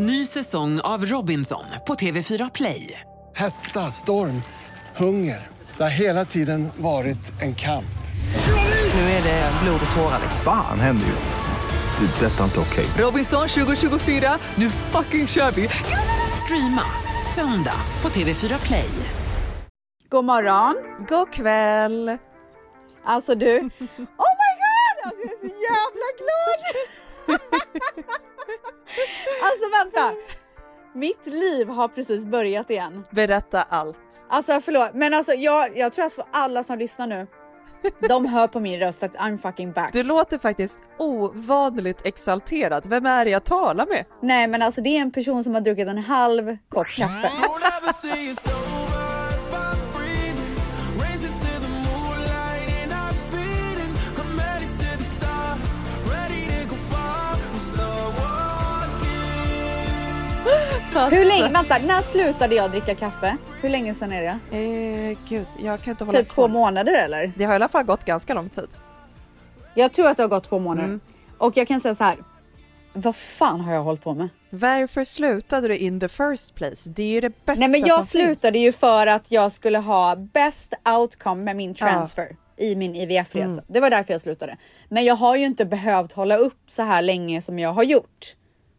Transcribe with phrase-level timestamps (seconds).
[0.00, 3.00] Ny säsong av Robinson på TV4 Play.
[3.34, 4.42] Hetta, storm,
[4.96, 5.48] hunger.
[5.76, 7.98] Det har hela tiden varit en kamp.
[8.94, 10.20] Nu är det blod och tårar.
[10.44, 12.06] Fan händer just nu.
[12.06, 12.26] Det.
[12.26, 12.86] är Detta är inte okej.
[13.04, 15.68] Robinson 2024, nu fucking kör vi!
[16.44, 16.84] Streama
[17.34, 18.90] söndag på TV4 Play.
[20.08, 20.76] God morgon.
[21.08, 22.18] God kväll.
[23.04, 25.04] Alltså du, oh my god!
[25.04, 27.40] Alltså jag är så jävla glad!
[29.42, 30.14] alltså vänta.
[30.94, 33.04] Mitt liv har precis börjat igen.
[33.10, 33.96] Berätta allt.
[34.28, 37.26] Alltså förlåt, men alltså jag, jag tror att för alla som lyssnar nu,
[38.08, 39.92] de hör på min röst att I'm fucking back.
[39.92, 42.86] Du låter faktiskt ovanligt exalterad.
[42.86, 44.04] Vem är det jag talar med?
[44.22, 47.30] Nej men alltså det är en person som har druckit en halv kopp kaffe.
[60.94, 63.36] Hur länge, vänta, när slutade jag dricka kaffe?
[63.60, 64.56] Hur länge sedan är det?
[64.56, 67.32] Eh, gud, jag kan inte hålla Typ två månader eller?
[67.36, 68.68] Det har i alla fall gått ganska lång tid.
[69.74, 70.88] Jag tror att det har gått två månader.
[70.88, 71.00] Mm.
[71.38, 72.16] Och jag kan säga så här.
[72.92, 74.28] Vad fan har jag hållit på med?
[74.50, 76.88] Varför slutade du in the first place?
[76.90, 79.78] Det är ju det bästa Nej men jag som slutade ju för att jag skulle
[79.78, 83.46] ha best outcome med min transfer i min IVF-resa.
[83.46, 83.64] Mm.
[83.66, 84.56] Det var därför jag slutade.
[84.88, 88.34] Men jag har ju inte behövt hålla upp så här länge som jag har gjort.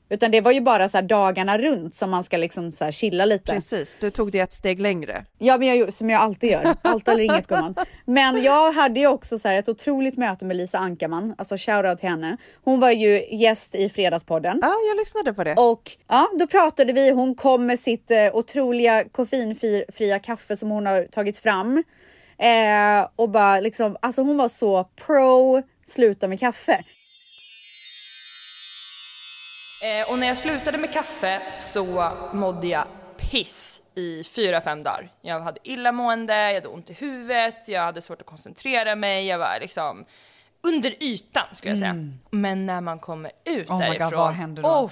[0.10, 2.92] Utan det var ju bara så här dagarna runt som man ska liksom så här
[2.92, 3.54] chilla lite.
[3.54, 5.26] Precis, du tog det ett steg längre.
[5.38, 6.76] Ja, men jag, som jag alltid gör.
[6.82, 7.76] Allt eller inget gumman.
[8.06, 11.98] Men jag hade ju också så här ett otroligt möte med Lisa Ankarman, alltså shoutout
[12.00, 12.38] till henne.
[12.64, 14.60] Hon var ju gäst i Fredagspodden.
[14.62, 15.56] Ja, jag lyssnade på det.
[15.56, 17.10] Och ja, då pratade vi.
[17.10, 21.84] Hon kom med sitt eh, otroliga koffeinfria kaffe som hon har tagit fram.
[22.38, 26.80] Eh, och bara liksom, alltså hon var så pro sluta med kaffe.
[29.84, 32.86] Eh, och när jag slutade med kaffe så mådde jag
[33.18, 35.12] piss i fyra, fem dagar.
[35.22, 39.38] Jag hade illamående, jag hade ont i huvudet, jag hade svårt att koncentrera mig, jag
[39.38, 40.06] var liksom
[40.62, 41.95] under ytan skulle jag säga.
[42.30, 44.70] Men när man kommer ut Oh my God, därifrån, vad händer då?
[44.70, 44.92] oh,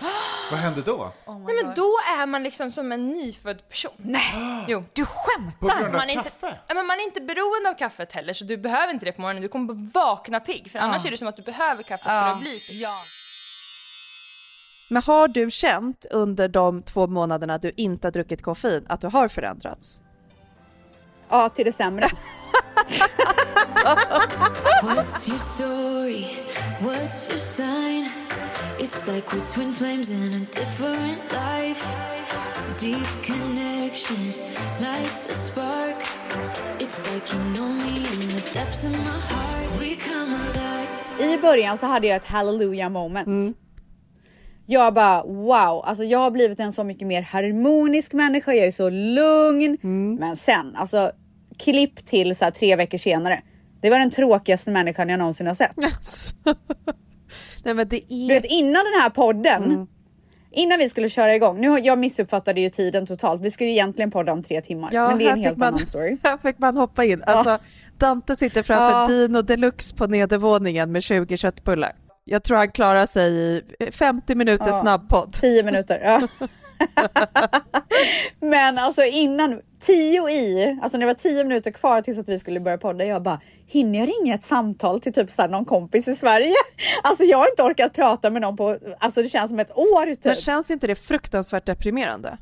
[0.52, 1.12] Vad hände då?
[1.26, 3.92] nej men då är man liksom som en nyfödd person.
[3.98, 4.66] Nej!
[4.68, 4.84] Jo.
[4.94, 5.60] Du skämtar?
[5.60, 6.60] På grund av Man är, inte, kaffe?
[6.68, 9.22] ja, men man är inte beroende av kaffet heller så du behöver inte det på
[9.22, 10.72] morgonen, du kommer bara vakna pigg.
[10.72, 12.82] För annars är det som att du behöver kaffe för att bli pigg.
[12.82, 12.96] Ja.
[14.90, 19.08] Men har du känt under de två månaderna du inte har druckit koffein att du
[19.08, 20.02] har förändrats?
[21.30, 22.08] Ja, till det sämre.
[24.84, 26.26] What's your story?
[26.82, 28.10] What's your sign?
[28.80, 31.86] It's like we're twin flames in a different life.
[32.80, 34.34] Deep connection
[34.80, 35.96] lights a spark.
[36.80, 39.80] It's like you know me in the depths of my heart.
[39.80, 40.88] We come alive.
[41.20, 43.58] I början så hade jag ett hallelujah moment.
[44.70, 48.54] Jag bara wow, alltså jag har blivit en så mycket mer harmonisk människa.
[48.54, 49.78] Jag är så lugn.
[50.20, 51.12] Men sen alltså
[51.58, 53.42] klipp till så här tre veckor senare.
[53.82, 55.76] Det var den tråkigaste människan jag någonsin har sett.
[57.64, 58.28] Nej men det Du är...
[58.42, 59.88] vet innan den här podden.
[60.52, 61.62] Innan vi skulle köra igång.
[61.62, 63.42] Nu har- jag missuppfattade ju tiden totalt.
[63.42, 64.90] Vi skulle egentligen podda om tre timmar.
[64.92, 66.18] men det är en helt man, annan story.
[66.24, 67.24] Här fick man hoppa in.
[67.24, 67.60] Alltså,
[67.98, 69.08] Dante sitter framför Ja.
[69.08, 71.92] Dino Deluxe på nedervåningen med 20 köttbullar.
[72.30, 73.32] Jag tror han klarar sig
[73.80, 74.82] i 50 minuter Ja.
[74.82, 75.34] snabbpodd.
[75.34, 76.02] 10 minuter.
[76.04, 76.28] Ja.
[78.40, 82.40] Men alltså innan, 10 i, alltså när det var 10 minuter kvar tills att vi
[82.40, 85.66] skulle börja podda, jag bara, hinner jag ringa ett samtal till typ så här någon
[85.66, 86.54] kompis i Sverige?
[87.04, 90.06] Alltså jag har inte orkat prata med någon på, alltså det känns som ett år
[90.06, 90.26] typ.
[90.26, 92.38] Men känns inte det fruktansvärt deprimerande?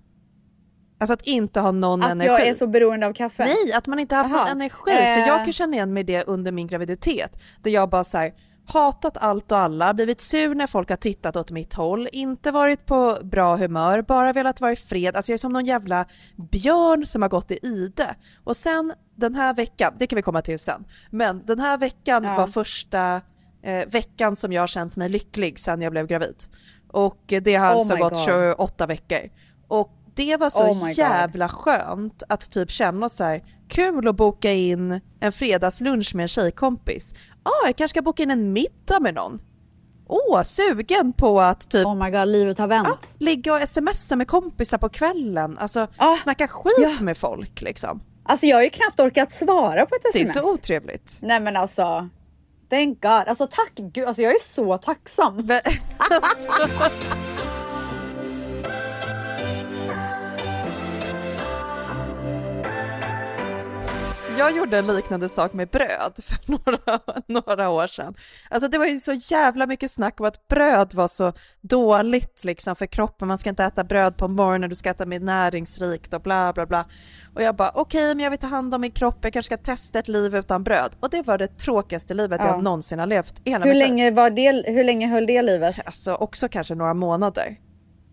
[0.99, 2.27] Alltså att inte ha någon att energi.
[2.27, 3.45] jag är så beroende av kaffe.
[3.45, 4.39] Nej, att man inte haft Jaha.
[4.39, 4.91] någon energi.
[4.91, 5.27] För Eh.
[5.27, 7.31] jag kan känna igen mig det under min graviditet.
[7.63, 8.33] Där jag bara så här,
[8.67, 12.85] hatat allt och alla, blivit sur när folk har tittat åt mitt håll, inte varit
[12.85, 15.15] på bra humör, bara velat vara i fred.
[15.15, 16.05] Alltså jag är som någon jävla
[16.51, 18.15] björn som har gått i ide.
[18.43, 22.23] Och sen den här veckan, det kan vi komma till sen, men den här veckan
[22.23, 22.35] Ja.
[22.37, 23.21] var första
[23.61, 26.43] eh, veckan som jag har känt mig lycklig sedan jag blev gravid.
[26.87, 28.23] Och det har Oh alltså gått God.
[28.25, 29.19] 28 veckor.
[29.67, 34.51] Och det var så Oh jävla skönt att typ känna så här, kul att boka
[34.51, 37.13] in en fredagslunch med en tjejkompis.
[37.43, 39.41] Ja, ah, jag kanske ska boka in en middag med någon.
[40.07, 42.87] Åh, sugen på att typ Oh my god, livet har vänt.
[42.87, 45.57] ja, ligga och smsa med kompisar på kvällen.
[45.57, 46.95] Alltså Ah, snacka skit ja.
[47.01, 48.01] med folk liksom.
[48.23, 50.45] Alltså jag har ju knappt orkat svara på ett Det är sms.
[50.45, 51.17] så otrevligt.
[51.21, 52.09] Nej men alltså,
[52.69, 53.11] thank god.
[53.11, 55.49] Alltså tack gud, alltså jag är så tacksam.
[64.37, 68.15] Jag gjorde en liknande sak med bröd för några, några år sedan.
[68.49, 72.75] Alltså det var ju så jävla mycket snack om att bröd var så dåligt liksom
[72.75, 73.27] för kroppen.
[73.27, 76.65] Man ska inte äta bröd på morgonen, du ska äta mer näringsrikt och bla bla
[76.65, 76.85] bla.
[77.35, 79.55] Och jag bara okej, okay, men jag vill ta hand om min kropp, jag kanske
[79.55, 80.95] ska testa ett liv utan bröd.
[80.99, 82.47] Och det var det tråkigaste livet Ja.
[82.47, 83.41] jag någonsin har levt.
[83.45, 85.75] Hur länge, var det, hur länge höll det livet?
[85.85, 87.57] Alltså också kanske några månader.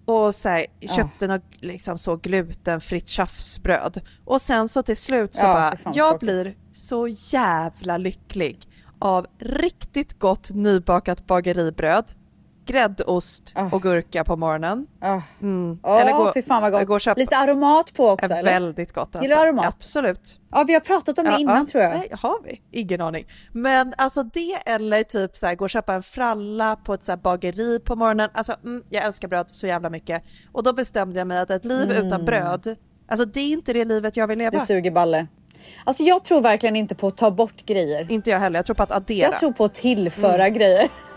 [0.04, 0.66] Och så här,
[0.96, 4.00] köpte något liksom så glutenfritt tjafsbröd.
[4.24, 6.20] Och sen så till slut så Ja, bara, fan, jag tråkigt.
[6.28, 8.68] blir så jävla lycklig
[8.98, 12.12] av riktigt gott nybakat bageribröd,
[12.66, 13.68] gräddost Ah.
[13.72, 14.86] och gurka på morgonen.
[15.02, 15.78] Åh, Mm.
[15.82, 17.02] oh, fy fan vad gå gott.
[17.02, 18.50] köpa- Lite aromat på också eller?
[18.52, 19.22] väldigt gott alltså.
[19.22, 19.66] Gillar aromat?
[19.66, 20.38] Absolut.
[20.50, 21.66] Ja, vi har pratat om det Ja, innan ja.
[21.72, 21.92] tror jag.
[21.92, 22.60] Nej, har vi?
[22.80, 23.26] Ingen aning.
[23.52, 27.12] Men alltså det eller typ så här, gå och köpa en fralla på ett så
[27.12, 28.30] här bageri på morgonen.
[28.34, 30.22] Alltså mm, jag älskar bröd så jävla mycket.
[30.52, 32.76] Och då bestämde jag mig att ett liv utan bröd,
[33.08, 34.48] alltså det är inte det livet jag vill leva.
[34.48, 34.58] Mm.
[34.60, 35.26] Det suger balle.
[35.84, 38.12] Alltså jag tror verkligen inte på att ta bort grejer.
[38.12, 39.28] Inte jag heller, jag tror på att addera.
[39.30, 40.54] Jag tror på att tillföra Mm.
[40.54, 40.88] grejer.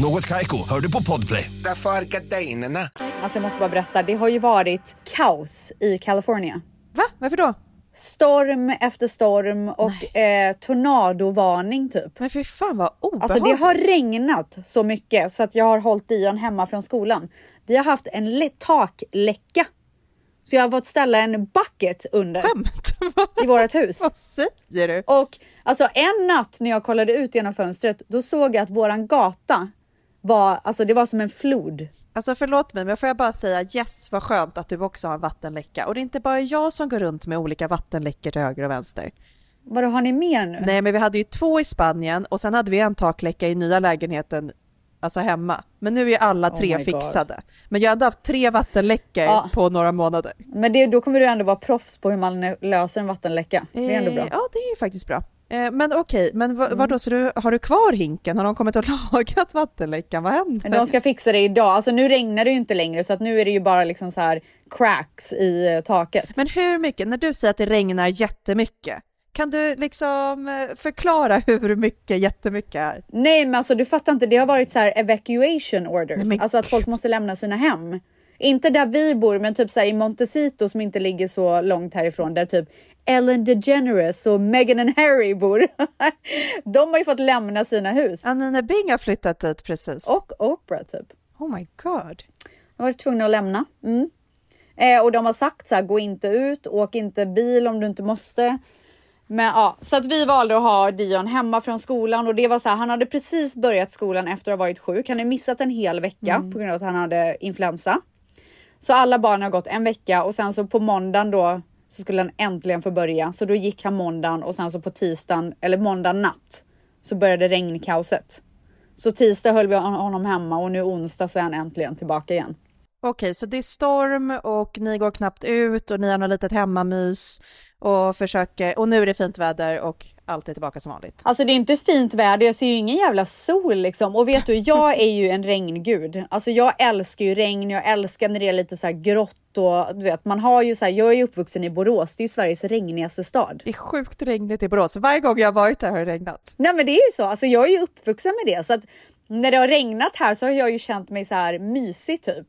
[0.00, 1.50] Något Kaiko, hör du på Podplay.
[1.64, 2.78] Därför är gardinerna.
[3.22, 6.60] Alltså jag måste bara berätta, det har ju varit kaos i California.
[6.94, 7.02] Va?
[7.18, 7.54] Varför då?
[7.94, 12.18] Storm efter storm och eh, tornadovarning typ.
[12.18, 13.30] Men fy fan vad obehagligt.
[13.30, 17.28] Alltså det har regnat så mycket så att jag har hållit Dion hemma från skolan.
[17.66, 19.66] Vi har haft en takläcka.
[20.44, 23.14] Så jag har fått ställa en bucket under Skämt?
[23.42, 24.00] i vårt hus.
[24.02, 25.02] vad säger du?
[25.06, 29.06] Och alltså en natt när jag kollade ut genom fönstret, då såg jag att våran
[29.06, 29.70] gata
[30.20, 31.88] var, alltså det var som en flod.
[32.12, 35.14] Alltså förlåt mig, men får jag bara säga yes vad skönt att du också har
[35.14, 35.86] en vattenläcka.
[35.86, 38.70] Och det är inte bara jag som går runt med olika vattenläckor till höger och
[38.70, 39.10] vänster.
[39.62, 40.62] Vadå, har ni mer nu?
[40.66, 43.54] Nej, men vi hade ju två i Spanien och sen hade vi en takläcka i
[43.54, 44.52] nya lägenheten,
[45.00, 45.64] alltså hemma.
[45.78, 46.84] Men nu är ju alla Oh tre God.
[46.84, 47.40] fixade.
[47.68, 49.50] Men jag hade haft tre vattenläckor Ja.
[49.52, 50.32] på några månader.
[50.38, 53.66] Men det, då kommer du ändå vara proffs på hur man löser en vattenläcka.
[53.72, 54.22] Det är ändå bra.
[54.22, 55.22] Eh, Ja, det är ju faktiskt bra.
[55.50, 56.56] Eh, Men okej, men Mm.
[56.56, 58.36] vad, vadå, så du, har du kvar hinken?
[58.36, 60.22] Har de kommit och lagat vattenläckan?
[60.22, 60.60] Vad händer?
[60.70, 61.66] Men de ska fixa det idag.
[61.68, 64.10] Alltså nu regnar det ju inte längre så att nu är det ju bara liksom
[64.10, 66.36] så här cracks i eh, taket.
[66.36, 68.98] Men hur mycket, när du säger att det regnar jättemycket,
[69.32, 73.02] kan du liksom eh, förklara hur mycket jättemycket är?
[73.08, 76.16] Nej men alltså du fattar inte, det har varit så här evacuation orders.
[76.18, 78.00] Nej, men alltså att folk måste lämna sina hem.
[78.42, 81.94] Inte där vi bor men typ så här i Montecito som inte ligger så långt
[81.94, 82.68] härifrån där typ
[83.04, 85.66] Ellen DeGeneres och Meghan and Harry bor.
[86.64, 88.26] De har ju fått lämna sina hus.
[88.26, 90.06] Anina Bing har flyttat dit precis.
[90.06, 91.06] Och Oprah typ.
[91.38, 92.22] Oh my god.
[92.76, 93.64] De varit tvungna att lämna.
[93.84, 94.10] Mm.
[94.76, 97.86] Eh, och de har sagt så här, gå inte ut, åk inte bil om du
[97.86, 98.58] inte måste.
[99.26, 102.58] Men ja, så att vi valde att ha Dion hemma från skolan och det var
[102.58, 105.08] så här, han hade precis börjat skolan efter att ha varit sjuk.
[105.08, 108.00] Han hade missat en hel vecka på grund av att han hade influensa.
[108.78, 111.60] Så alla barn har gått en vecka och sen så på måndagen då
[111.90, 113.32] så skulle han äntligen få börja.
[113.32, 116.64] Så då gick han måndagen och sen så på tisdagen eller måndag natt
[117.02, 118.42] så började regnkaoset.
[118.94, 122.54] Så tisdag höll vi honom hemma och nu onsdag så är han äntligen tillbaka igen.
[123.02, 126.52] Okej, så det är storm och ni går knappt ut och ni har något litet
[126.52, 127.40] hemmamys
[127.78, 131.20] och försöker, och nu är det fint väder och allt är tillbaka som vanligt.
[131.22, 134.16] Alltså det är inte fint väder, jag ser ju ingen jävla sol liksom.
[134.16, 136.24] Och vet du, jag är ju en regngud.
[136.30, 139.96] Alltså jag älskar ju regn, jag älskar när det är lite så här grått och
[139.96, 142.28] du vet, man har ju så här, jag är uppvuxen i Borås, det är ju
[142.28, 143.62] Sveriges regnigaste stad.
[143.64, 144.96] Det är sjukt regnigt i Borås.
[144.96, 146.54] Varje gång jag har varit där har det regnat.
[146.56, 148.66] Nej men det är ju så, alltså jag är ju uppvuxen med det.
[148.66, 148.80] Så att
[149.26, 152.46] när det har regnat här så har jag ju känt mig så här mysig typ.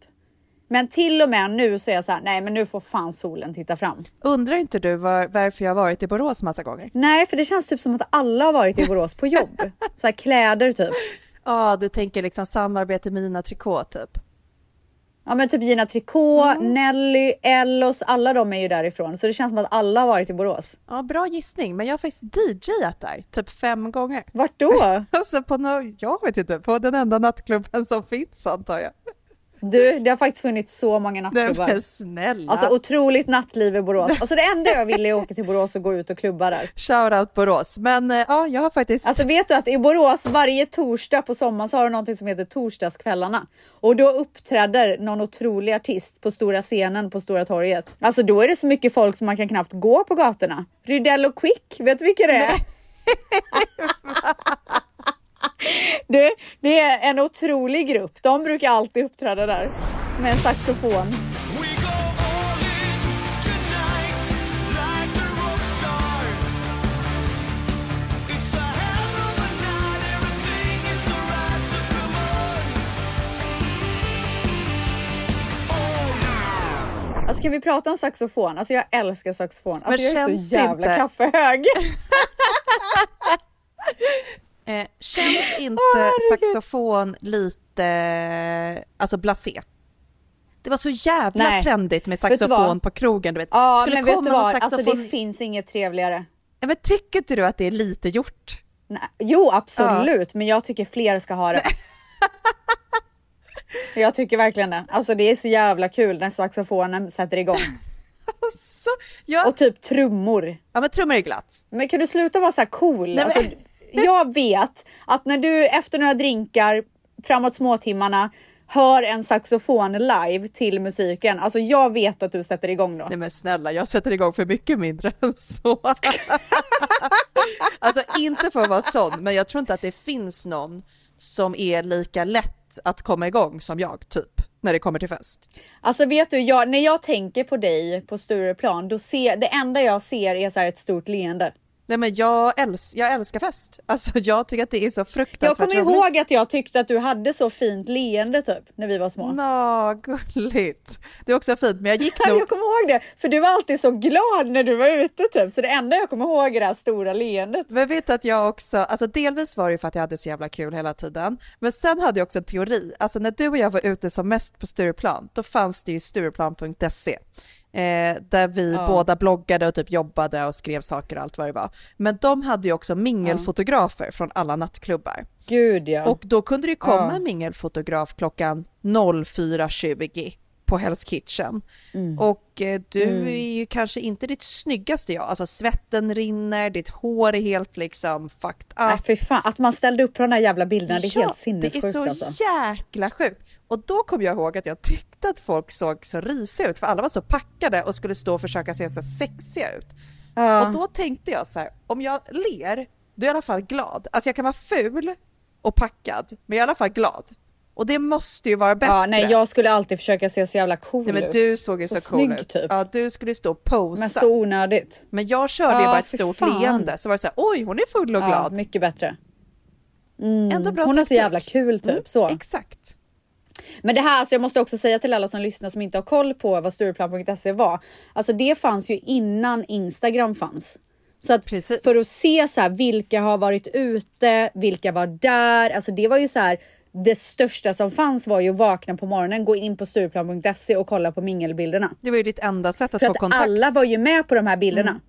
[0.67, 3.13] Men till och med nu så är jag så här, nej men nu får fan
[3.13, 4.03] solen titta fram.
[4.21, 6.89] Undrar inte du var, varför jag har varit i Borås massa gånger?
[6.93, 9.61] Nej, för det känns typ som att alla har varit i Borås på jobb.
[9.97, 10.93] Så här kläder typ.
[11.45, 14.17] Ja, du tänker liksom samarbete Mina Trikå typ.
[15.25, 16.73] Ja men typ Gina Tricot, Mm.
[16.73, 19.17] Nelly, Ellos, alla de är ju därifrån.
[19.17, 20.77] Så det känns som att alla har varit i Borås.
[20.89, 24.23] Ja, bra gissning, men jag har faktiskt DJat där, typ fem gånger.
[24.33, 25.03] Vart då?
[25.11, 28.91] Alltså på no jag vet inte, på den enda nattklubben som finns antar jag.
[29.61, 31.67] Du, det har faktiskt funnits så många Nej nattklubbar.
[31.67, 32.51] men snälla!
[32.51, 34.11] Alltså otroligt nattliv i Borås.
[34.11, 36.49] Alltså det enda jag ville är att åka till Borås och gå ut och klubba
[36.49, 36.71] där.
[36.75, 37.77] Shoutout Borås.
[37.77, 39.07] Men eh, ja, jag har faktiskt...
[39.07, 42.27] Alltså vet du att i Borås varje torsdag på sommaren så har de någonting som
[42.27, 43.47] heter torsdagskvällarna.
[43.69, 47.89] Och då uppträder någon otrolig artist på stora scenen på Stora torget.
[47.99, 50.65] Alltså då är det så mycket folk som man kan knappt gå på gatorna.
[50.83, 52.55] Rydell och Quick, vet du vilka det är?
[56.07, 58.17] Du, det är en otrolig grupp.
[58.21, 59.71] De brukar alltid uppträda där
[60.21, 61.07] med en saxofon.
[77.27, 78.57] Alltså kan vi prata om saxofon?
[78.57, 79.81] Alltså jag älskar saxofon.
[79.85, 81.65] Alltså Men jag är så jävla inte- kaffehög.
[84.65, 86.13] Eh, känns inte herregud.
[86.53, 89.61] saxofon lite, alltså blasé?
[90.61, 91.63] Det var så jävla Nej.
[91.63, 93.49] trendigt med Vet du saxofon på krogen, du vet.
[93.51, 94.55] Ja, Skulle men vet komma du någon vad?
[94.55, 96.25] Alltså saxofon- det finns inget trevligare.
[96.59, 98.61] Ja, Men tycker inte du att det är lite gjort?
[98.87, 99.01] Nej.
[99.19, 101.63] Jo, absolut, men jag tycker fler ska ha det.
[103.95, 104.85] jag tycker verkligen det.
[104.89, 107.59] Alltså det är så jävla kul när saxofonen sätter igång.
[108.83, 108.89] Så,
[109.25, 110.57] ja, Och typ trummor.
[110.73, 111.55] ja men trummor är glatt.
[111.69, 113.15] Men kan du sluta vara så här cool?
[113.15, 113.41] men- Alltså,
[113.91, 116.83] jag vet att när du efter några drinkar
[117.23, 118.29] framåt småtimmarna
[118.67, 121.39] hör en saxofon live till musiken.
[121.39, 123.05] Alltså jag vet att du sätter igång då.
[123.09, 125.79] Nej men snälla, jag sätter igång för mycket mindre än så.
[127.79, 130.83] alltså inte för att vara sån, men jag tror inte att det finns någon
[131.17, 135.49] som är lika lätt att komma igång som jag, typ, när det kommer till fest.
[135.81, 139.81] Alltså vet du, jag, när jag tänker på dig på Stureplan, då ser det enda
[139.81, 141.53] jag ser är så här ett stort leende.
[141.91, 143.79] Nej men jag, äls jag älskar fest.
[143.85, 145.95] Alltså jag tycker att det är så Jag fruktansvärt kommer roligt.
[145.95, 149.31] ihåg att jag tyckte att du hade så fint leende typ när vi var små.
[149.31, 149.93] Nå,
[150.33, 150.99] gulligt.
[151.25, 152.39] Det är också fint, men jag gick nog...
[152.41, 155.51] Jag kommer ihåg det, för du var alltid så glad när du var ute typ.
[155.51, 157.69] Så det enda jag kommer ihåg är det här stora leendet.
[157.69, 160.29] Men vet att jag också, alltså delvis var det ju för att jag hade så
[160.29, 162.93] jävla kul hela tiden, men sen hade jag också en teori.
[162.99, 165.99] Alltså när du och jag var ute som mest på Stureplan, då fanns det ju
[165.99, 167.17] stureplan.se.
[167.73, 168.87] Eh, där vi Ja.
[168.87, 171.69] båda bloggade och typ jobbade och skrev saker och allt vad det var.
[171.97, 175.25] Men de hade ju också mingelfotografer från alla nattklubbar.
[175.47, 176.05] Gud ja.
[176.09, 177.11] Och då kunde det komma Ja.
[177.15, 181.61] en mingelfotograf klockan 04.20 på Hell's Kitchen.
[181.93, 182.19] Mm.
[182.19, 187.35] Och eh, du är ju kanske inte ditt snyggaste jag, alltså svetten rinner, ditt hår
[187.35, 188.77] är helt liksom fucked up.
[188.79, 191.21] Nej fy fan, att man ställde upp på de här jävla bilderna, det är Ja,
[191.21, 192.43] helt sinnessjukt Det är så alltså.
[192.43, 193.41] jäkla sjukt.
[193.67, 196.87] Och då kom jag ihåg att jag tyckte att folk såg så risiga ut, för
[196.87, 199.87] alla var så packade och skulle stå och försöka se så sexiga ut.
[200.35, 200.67] Ja.
[200.67, 202.75] Och då tänkte jag så här, om jag ler,
[203.15, 204.07] då är jag i alla fall glad.
[204.11, 205.15] Alltså jag kan vara ful
[205.61, 207.23] och packad, men jag är i alla fall glad.
[207.73, 208.93] Och det måste ju vara bättre.
[208.93, 211.87] Ja, nej, jag skulle alltid försöka se så jävla cool Nej, men du såg ju
[211.87, 212.47] så, snygg cool ut.
[212.49, 212.65] typ.
[212.69, 213.99] Ja, du skulle stå och posa.
[213.99, 215.03] Men så onödigt.
[215.09, 216.61] Men jag körde ju Ja, bara ett stort fan.
[216.61, 218.53] leende, så var det så här, oj hon är full och Ja, glad.
[218.53, 219.15] mycket bättre.
[220.53, 222.29] Ändå bra Hon har så jävla kul typ Mm, så.
[222.29, 222.95] Exakt.
[223.81, 226.03] Men det här, alltså jag måste också säga till alla som lyssnar som inte har
[226.03, 227.79] koll på vad Stureplan.se var.
[228.13, 230.79] Alltså det fanns ju innan Instagram fanns.
[231.19, 231.83] Så att Precis.
[231.83, 235.69] för att se så här, vilka har varit ute, vilka var där.
[235.69, 236.57] Alltså det var ju så här.
[236.93, 240.87] Det största som fanns var ju att vakna på morgonen, gå in på Stureplan.se och
[240.87, 241.91] kolla på mingelbilderna.
[242.01, 243.43] Det var ju ditt enda sätt att För få att kontakt.
[243.43, 244.89] alla var ju med på de här bilderna.
[244.89, 245.01] Mm.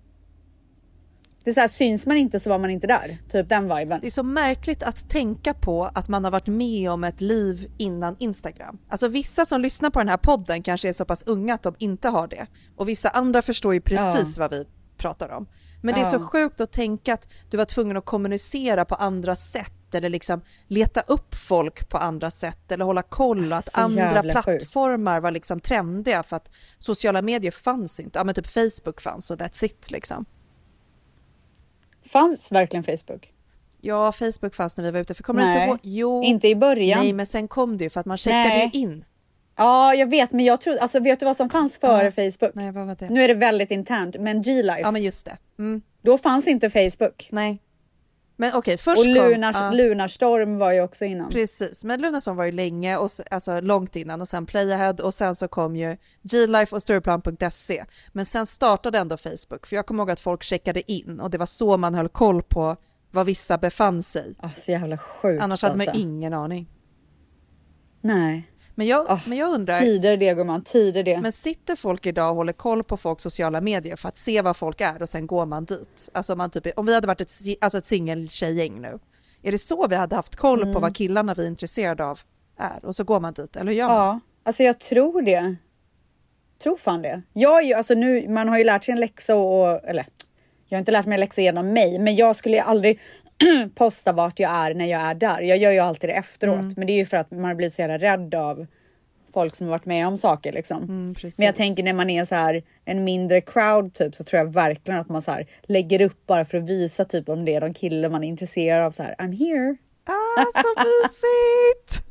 [1.43, 3.17] Det är så här, syns man inte så var man inte där.
[3.31, 3.99] Typ den viben.
[4.01, 7.71] Det är så märkligt att tänka på att man har varit med om ett liv
[7.77, 8.77] innan Instagram.
[8.89, 11.75] Alltså vissa som lyssnar på den här podden kanske är så pass unga att de
[11.77, 12.47] inte har det.
[12.75, 14.65] Och vissa andra förstår ju precis vad vi
[14.97, 15.45] pratar om.
[15.81, 16.19] Men det är så Ja.
[16.27, 21.01] sjukt att tänka att du var tvungen att kommunicera på andra sätt eller liksom leta
[21.01, 24.59] upp folk på andra sätt eller hålla koll och att Så andra jävla sjukt.
[24.59, 28.19] plattformar var liksom trendiga för att sociala medier fanns inte.
[28.19, 30.25] Ja men typ Facebook fanns och that's it liksom.
[32.05, 33.33] Fanns verkligen Facebook?
[33.81, 35.79] Ja, Facebook fanns när vi var ute, för kommer Nej, inte ihåg?
[35.81, 36.23] Jo.
[36.23, 36.99] inte i början.
[36.99, 38.69] Nej, men sen kom det ju för att man checkade Nej.
[38.73, 39.05] in.
[39.55, 42.55] Ja, jag vet, men jag tror, alltså vet du vad som fanns före Facebook?
[42.55, 43.09] Nej, vad var det?
[43.09, 45.37] Nu är det väldigt internt, men G-Life, Ja, men just det.
[45.59, 47.27] Mm, då fanns inte Facebook.
[47.31, 47.59] nej.
[48.35, 49.13] Men okej, först Och kom...
[49.13, 51.29] Lunars, ja, Lunarstorm var ju också innan.
[51.29, 55.35] Precis, men Lunarsson var ju länge, och, alltså långt innan och sen Playahead och sen
[55.35, 57.85] så kom ju G-Life och Stureplan.se.
[58.11, 61.37] Men sen startade ändå Facebook, för jag kommer ihåg att folk checkade in och det
[61.37, 62.75] var så man höll koll på
[63.11, 64.35] var vissa befann sig.
[64.39, 66.01] Ah, så jävla sjukt Annars hade man alltså.
[66.01, 66.69] ingen aning.
[68.01, 68.52] Nej.
[68.75, 71.21] Men jag, Ah, men jag undrar, Tider det gumman, tider det.
[71.21, 74.57] men sitter folk idag och håller koll på folks sociala medier för att se vad
[74.57, 76.09] folk är och sen går man dit?
[76.13, 78.99] Alltså man typ, om vi hade varit ett, alltså ett singeltjejgäng nu,
[79.43, 80.73] är det så vi hade haft koll Mm.
[80.73, 82.19] på vad killarna vi är intresserade av
[82.57, 82.85] är?
[82.85, 83.95] Och så går man dit, eller hur gör man?
[83.97, 85.55] Ja, alltså jag tror det.
[86.63, 87.21] Tror fan det.
[87.33, 90.05] Jag ju, alltså nu, man har ju lärt sig en läxa och, och eller
[90.67, 92.99] jag har inte lärt mig en läxa genom mig, men jag skulle ju aldrig
[93.75, 95.41] posta vart jag är när jag är där.
[95.41, 96.73] Jag gör ju alltid det efteråt, Mm.
[96.77, 98.65] men det är ju för att man blivit så jävla rädd av
[99.33, 100.83] folk som har varit med om saker liksom.
[100.83, 104.37] Mm, men jag tänker när man är så här en mindre crowd typ så tror
[104.39, 107.55] jag verkligen att man så här lägger upp bara för att visa typ om det
[107.55, 109.75] är någon kille man är intresserad av så här I'm here.
[110.05, 112.03] Ah, så mysigt!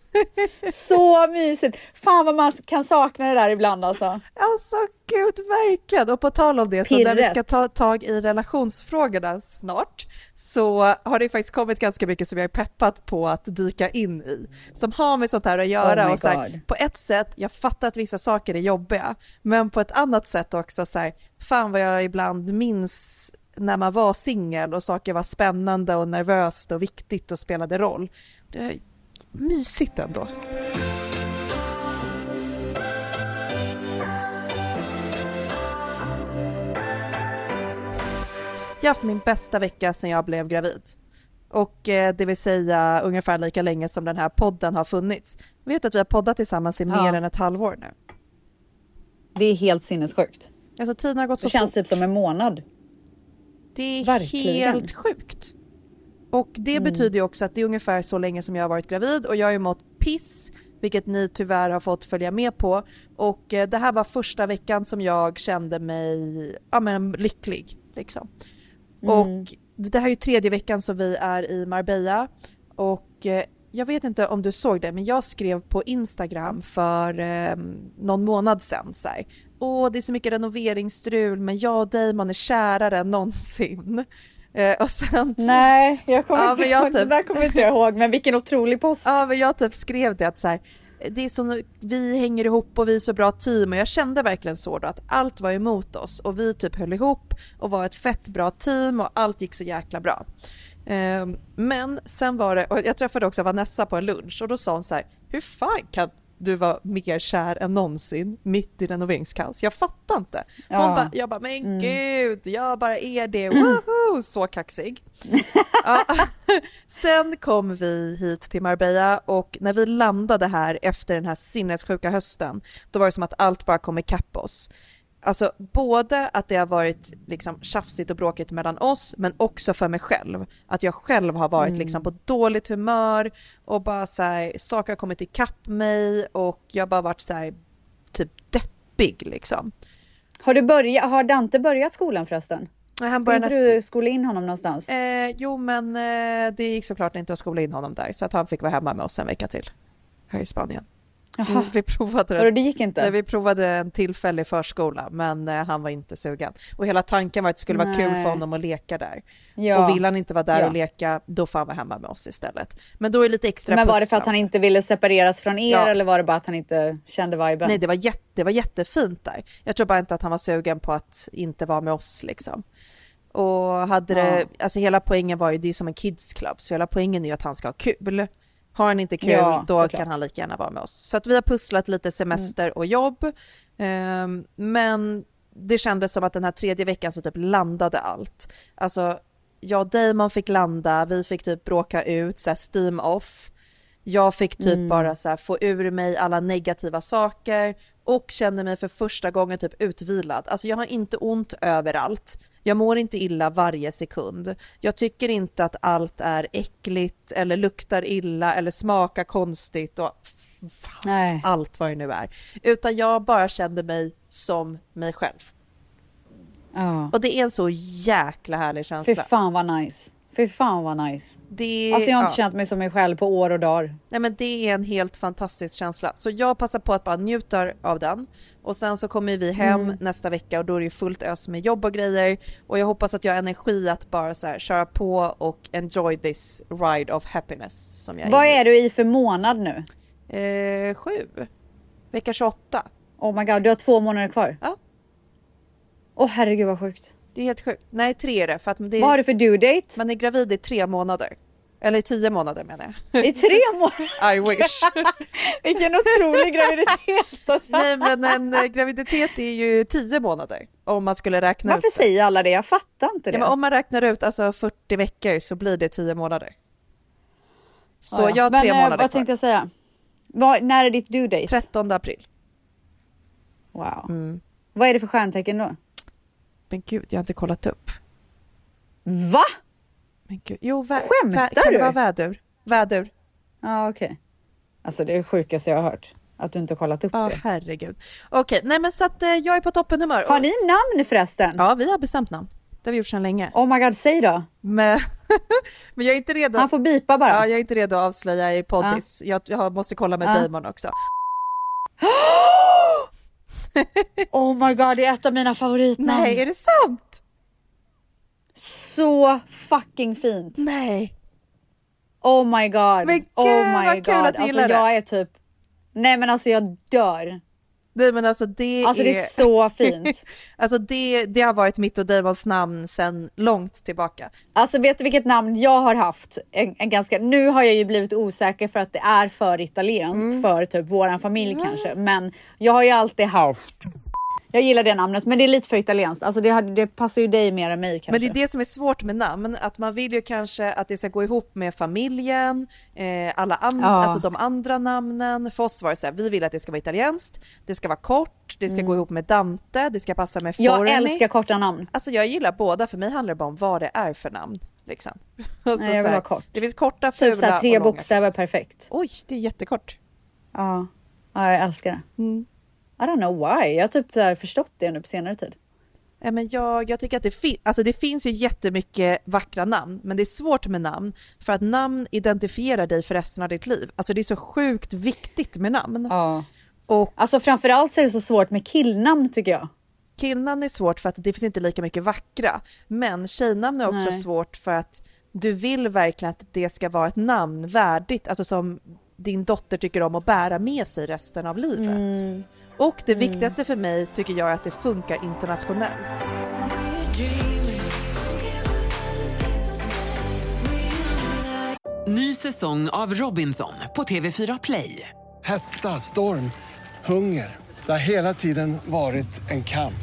[0.73, 1.79] Så mysigt!
[1.95, 4.05] Fan vad man kan sakna det där ibland alltså.
[4.35, 4.77] Alltså
[5.07, 6.11] gud, verkligen!
[6.11, 7.49] Och på tal om det, så när vi ska Pirret.
[7.49, 12.49] ta tag i relationsfrågorna snart, så har det faktiskt kommit ganska mycket som jag är
[12.49, 14.47] peppat på att dyka in i.
[14.75, 16.07] Som har med sånt här att göra.
[16.07, 19.71] Oh och så här, på ett sätt, jag fattar att vissa saker är jobbiga, men
[19.71, 23.19] på ett annat sätt också så här, fan vad jag ibland minns
[23.57, 28.11] när man var singel och saker var spännande och nervöst och viktigt och spelade roll.
[28.49, 28.79] Det
[29.33, 30.29] mysigt ändå.
[38.81, 40.83] Jag har haft min bästa vecka sedan jag blev gravid.
[41.49, 45.37] Och eh, det vill säga ungefär lika länge som den här podden har funnits.
[45.65, 47.03] Vet att vi har poddat tillsammans i Ja.
[47.05, 47.87] mer än ett halvår nu.
[49.35, 50.51] Det är helt sinnessjukt.
[50.81, 52.63] Alltså tiden har gått så Det känns typ som en månad.
[53.77, 54.73] Det är Verkligen.
[54.73, 55.55] helt sjukt.
[56.33, 56.85] Och det Mm.
[56.85, 59.37] betyder ju också att det är ungefär så länge som jag har varit gravid och
[59.37, 62.83] jag har ju mått piss, vilket ni tyvärr har fått följa med på.
[63.17, 67.79] Och eh, det här var första veckan som jag kände mig ja, men, lycklig.
[67.95, 68.29] Liksom.
[69.03, 69.15] Mm.
[69.15, 72.29] Och det här är ju tredje veckan som vi är i Marbella
[72.75, 77.19] och eh, jag vet inte om du såg det, men jag skrev på Instagram för
[77.21, 77.57] eh,
[77.99, 79.25] någon månad sedan så här.
[79.59, 84.05] Åh, det är så mycket renoveringsstrul, men jag och Damon är kärare än någonsin.
[84.55, 85.35] Eh, och sen...
[85.39, 86.93] Nej, jag kommer Ja, inte jag ihåg.
[86.93, 89.03] Det typ- där kommer inte jag ihåg, men vilken otrolig post.
[89.07, 90.61] Ja, men jag typ skrev det att så här,
[91.11, 94.23] det är som vi hänger ihop och vi är så bra team och jag kände
[94.23, 97.87] verkligen så då att allt var emot oss och vi typ höll ihop och var
[97.87, 100.25] ett fett bra team och allt gick så jäkla bra.
[100.87, 104.59] Ehm, Men sen var det, och jag träffade också Vanessa på en lunch och då
[104.59, 106.11] sa hon så här, hur fan kan
[106.45, 109.63] du vara mer kär än någonsin mitt i renoveringskaos?
[109.63, 110.45] Jag fattar inte.
[110.69, 110.89] Hon Ja.
[110.89, 111.81] bara, jag bara, men Mm.
[111.81, 115.03] gud, jag bara är det, woho, så kaxig.
[115.85, 116.05] Ja.
[116.89, 122.11] Sen kom vi hit till Marbella och när vi landade här efter den här sinnessjuka
[122.11, 124.71] hösten, då var det som att allt bara kom ikapp oss.
[125.25, 129.89] Alltså både att det har varit liksom tjafsigt och bråkigt mellan oss, men också för
[129.89, 130.47] mig själv.
[130.67, 131.79] Att jag själv har varit Mm.
[131.79, 133.31] liksom på dåligt humör
[133.65, 137.35] och bara så här, saker har kommit ikapp mig och jag har bara varit så
[137.35, 137.55] här,
[138.13, 139.73] typ deppig liksom.
[140.41, 142.69] Har, du börjat, har Dante börjat skolan förresten?
[143.01, 144.89] Nej, Han Ska börjar inte du skola in honom någonstans?
[144.89, 148.33] Eh, jo, men eh, det gick såklart inte att skola in honom där, så att
[148.33, 149.71] han fick vara hemma med oss en vecka till
[150.27, 150.85] här i Spanien.
[151.37, 151.47] Jaha.
[151.51, 152.51] Mm, vi provade det.
[152.51, 153.03] det gick inte?
[153.03, 156.53] Nej, vi provade en tillfällig förskola, men eh, han var inte sugen.
[156.77, 159.23] Och hela tanken var att det skulle vara kul för honom att leka där.
[159.55, 159.85] Ja.
[159.89, 160.67] Och vill han inte vara där Ja.
[160.67, 162.77] och leka, då får han vara hemma med oss istället.
[162.99, 165.41] Men då är det lite extra Men var det för att han inte ville separeras
[165.41, 165.89] från er Ja.
[165.89, 167.69] eller var det bara att han inte kände viben?
[167.69, 169.45] Nej, det var, jätte, det var jättefint där.
[169.65, 172.63] Jag tror bara inte att han var sugen på att inte vara med oss liksom.
[173.33, 176.61] Och hade det, alltså hela poängen var ju, det är ju som en kids club,
[176.61, 178.27] så hela poängen är ju att han ska ha kul.
[178.73, 179.91] Har han inte kul, Ja, då såklart.
[180.01, 180.93] kan han lika gärna vara med oss.
[180.93, 183.25] Så att vi har pusslat lite semester och jobb.
[183.79, 188.49] Ehm, men det kändes som att den här tredje veckan så typ landade allt.
[188.75, 189.19] Alltså,
[189.61, 193.51] jag och Damon fick landa, vi fick typ bråka ut, så här steam off.
[194.05, 194.89] Jag fick typ Mm.
[194.89, 199.59] bara så här få ur mig alla negativa saker och kände mig för första gången
[199.59, 200.45] typ utvilad.
[200.49, 202.39] Alltså jag har inte ont överallt.
[202.63, 204.55] Jag mår inte illa varje sekund.
[204.81, 210.11] Jag tycker inte att allt är äckligt eller luktar illa eller smakar konstigt och
[210.71, 212.31] fan, allt vad det nu är.
[212.63, 215.53] Utan jag bara kände mig som mig själv.
[216.75, 217.11] Ja.
[217.13, 219.23] Och det är en så jäkla härlig Fy känsla.
[219.23, 220.11] fan vad nice.
[220.37, 221.41] Fy fan vad nice.
[221.49, 222.37] Det, Alltså jag har inte ja.
[222.37, 223.95] känt mig som mig själv på år och dagar.
[224.09, 226.13] Nej men det är en helt fantastisk känsla.
[226.15, 228.27] Så jag passar på att bara njuta av den.
[228.63, 229.97] Och sen så kommer vi hem Mm.
[230.01, 232.37] nästa vecka och då är det fullt ös med jobb och grejer.
[232.67, 236.17] Och jag hoppas att jag har energi att bara så här köra på och enjoy
[236.17, 239.85] this ride of happiness som jag Vad är du i för månad nu?
[240.39, 241.29] Eh, sju.
[242.11, 242.83] Vecka 28.
[243.19, 244.57] Oh my god, du har två månader kvar?
[244.61, 244.77] Ja.
[246.15, 247.15] Åh herregud vad sjukt.
[247.35, 247.83] Det är helt sjukt.
[247.91, 249.87] Nej tre är det för att det Vad har du för due date?
[249.97, 251.37] man är gravid i tre månader.
[251.85, 253.25] Eller i tio månader menar jag.
[253.27, 254.35] I tre månader?
[254.35, 254.81] I wish.
[255.63, 257.69] Vilken otrolig graviditet alltså.
[257.73, 261.95] Nej men en eh, graviditet är ju tio månader om man skulle räkna Varför ut
[261.97, 262.03] det.
[262.03, 262.51] säger alla det?
[262.51, 263.39] Jag fattar inte det.
[263.39, 266.57] Ja, men om man räknar ut alltså 40 veckor så blir det tio månader.
[268.01, 268.37] Så Ja, ja.
[268.37, 269.09] jag har tre eh, månader Vad kvar.
[269.09, 269.69] tänkte jag säga?
[270.27, 271.47] Vad, när är ditt due date?
[271.47, 272.27] 13 april.
[273.73, 274.07] Wow.
[274.09, 274.41] Mm.
[274.73, 275.77] Vad är det för stjärntecken då?
[276.73, 277.91] Men gud, jag har inte kollat upp.
[279.33, 279.43] Va?
[280.29, 280.59] Men gud.
[280.61, 281.79] Jo, vä- Skämtar vä- kan du?
[281.79, 282.41] det vara vädur?
[282.65, 283.09] Vädur.
[283.63, 284.21] Ja, okej.
[284.83, 286.15] Alltså det är det sjukaste jag har hört.
[286.37, 287.41] Att du inte kollat upp Ja, det.
[287.45, 287.97] herregud.
[288.31, 290.25] Okej, nej men så att eh, jag är på toppenhumör.
[290.29, 291.55] Har ni namn förresten?
[291.59, 292.49] Ja, vi har bestämt namn.
[292.83, 293.51] Det har vi gjort sedan länge.
[293.55, 294.43] Oh my god, säg då.
[294.61, 295.01] Men,
[295.95, 296.59] men jag är inte redo.
[296.59, 297.31] Han får bipa bara.
[297.31, 299.23] Ja, jag är inte redo att avslöja i poddis.
[299.25, 300.41] Jag, jag måste kolla med Ja.
[300.43, 300.89] Damon också.
[304.31, 306.21] oh my god, det är ett av mina favoritnamn.
[306.23, 307.23] Nej, är det sant?
[308.55, 310.55] Så fucking fint.
[310.59, 311.15] Nej.
[312.21, 313.07] Oh my god.
[313.07, 314.27] Men gud, oh my vad kul god.
[314.27, 314.75] att du alltså gillar det.
[314.75, 315.31] jag är typ...
[315.93, 317.41] Nej men alltså jag dör.
[317.95, 319.05] Nej men alltså det Alltså är...
[319.05, 320.23] det är så fint.
[320.57, 324.31] alltså det, det har varit mitt och Damons namn sedan långt tillbaka.
[324.53, 326.39] Alltså vet du vilket namn jag har haft?
[326.51, 330.23] En, en ganska, nu har jag ju blivit osäker för att det är för italienskt
[330.23, 330.43] Mm.
[330.43, 331.95] för typ våran familj kanske.
[331.95, 333.75] Men jag har ju alltid haft.
[334.55, 336.23] Jag gillar det namnet men det är lite för italienskt.
[336.25, 338.13] Alltså det, det passar ju dig mer än mig kanske.
[338.13, 340.89] Men det är det som är svårt med namn, att man vill ju kanske att
[340.89, 344.05] det ska gå ihop med familjen, eh, alla andra, Ja.
[344.05, 345.51] alltså de andra namnen.
[345.51, 347.89] För oss var det så här, vi vill att det ska vara italienskt, det ska
[347.89, 350.65] vara kort, det ska gå ihop med Dante, det ska passa med Mm.
[350.65, 350.91] jag Forni.
[350.91, 351.87] älskar korta namn.
[351.93, 354.59] Alltså jag gillar båda, för mig handlar det bara om vad det är för namn.
[354.87, 355.13] Liksom.
[355.65, 356.45] Alltså, Nej, jag vill så här, ha kort.
[356.53, 358.87] Det finns korta, fula Typ såhär tre och bokstäver perfekt.
[358.91, 359.99] Oj, det är jättekort.
[360.53, 360.87] Ja,
[361.33, 362.23] ja jag älskar det.
[362.23, 362.47] Mm.
[363.03, 363.69] I don't know why.
[363.75, 365.55] Jag har typ förstått det nu på senare tid.
[366.25, 370.01] Ja, men jag, jag tycker att det, fin- alltså det finns ju jättemycket vackra namn,
[370.05, 373.67] men det är svårt med namn för att namn identifierar dig för resten av ditt
[373.67, 373.91] liv.
[373.97, 376.07] Alltså det är så sjukt viktigt med namn.
[376.11, 376.45] Ja.
[376.87, 379.69] Och Alltså framförallt så är det så svårt med killnamn tycker jag.
[380.17, 384.11] killnamn är svårt för att det finns inte lika mycket vackra, men tjejnamn är också
[384.11, 384.21] Nej.
[384.21, 388.81] svårt för att du vill verkligen att det ska vara ett namn värdigt, alltså som
[389.17, 391.89] din dotter tycker om att bära med sig resten av livet.
[391.89, 392.45] Mm.
[392.83, 396.25] Och det viktigaste för mig tycker jag är att det funkar internationellt.
[402.07, 405.09] Ny säsong av Robinson på TV4 Play.
[405.45, 406.51] Hetta, storm,
[407.05, 407.57] hunger.
[407.87, 409.95] Det har hela tiden varit en kamp.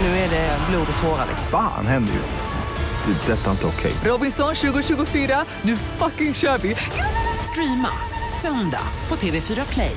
[0.00, 1.26] Nu är det blod och tårar.
[1.28, 1.46] liksom.
[1.50, 3.12] Fan händer just nu.
[3.12, 3.32] Det.
[3.32, 3.92] är Detta är inte okej.
[4.04, 6.76] Robinson 2024, nu fucking kör vi!
[7.50, 7.92] Streama
[8.42, 9.96] söndag på TV4 Play.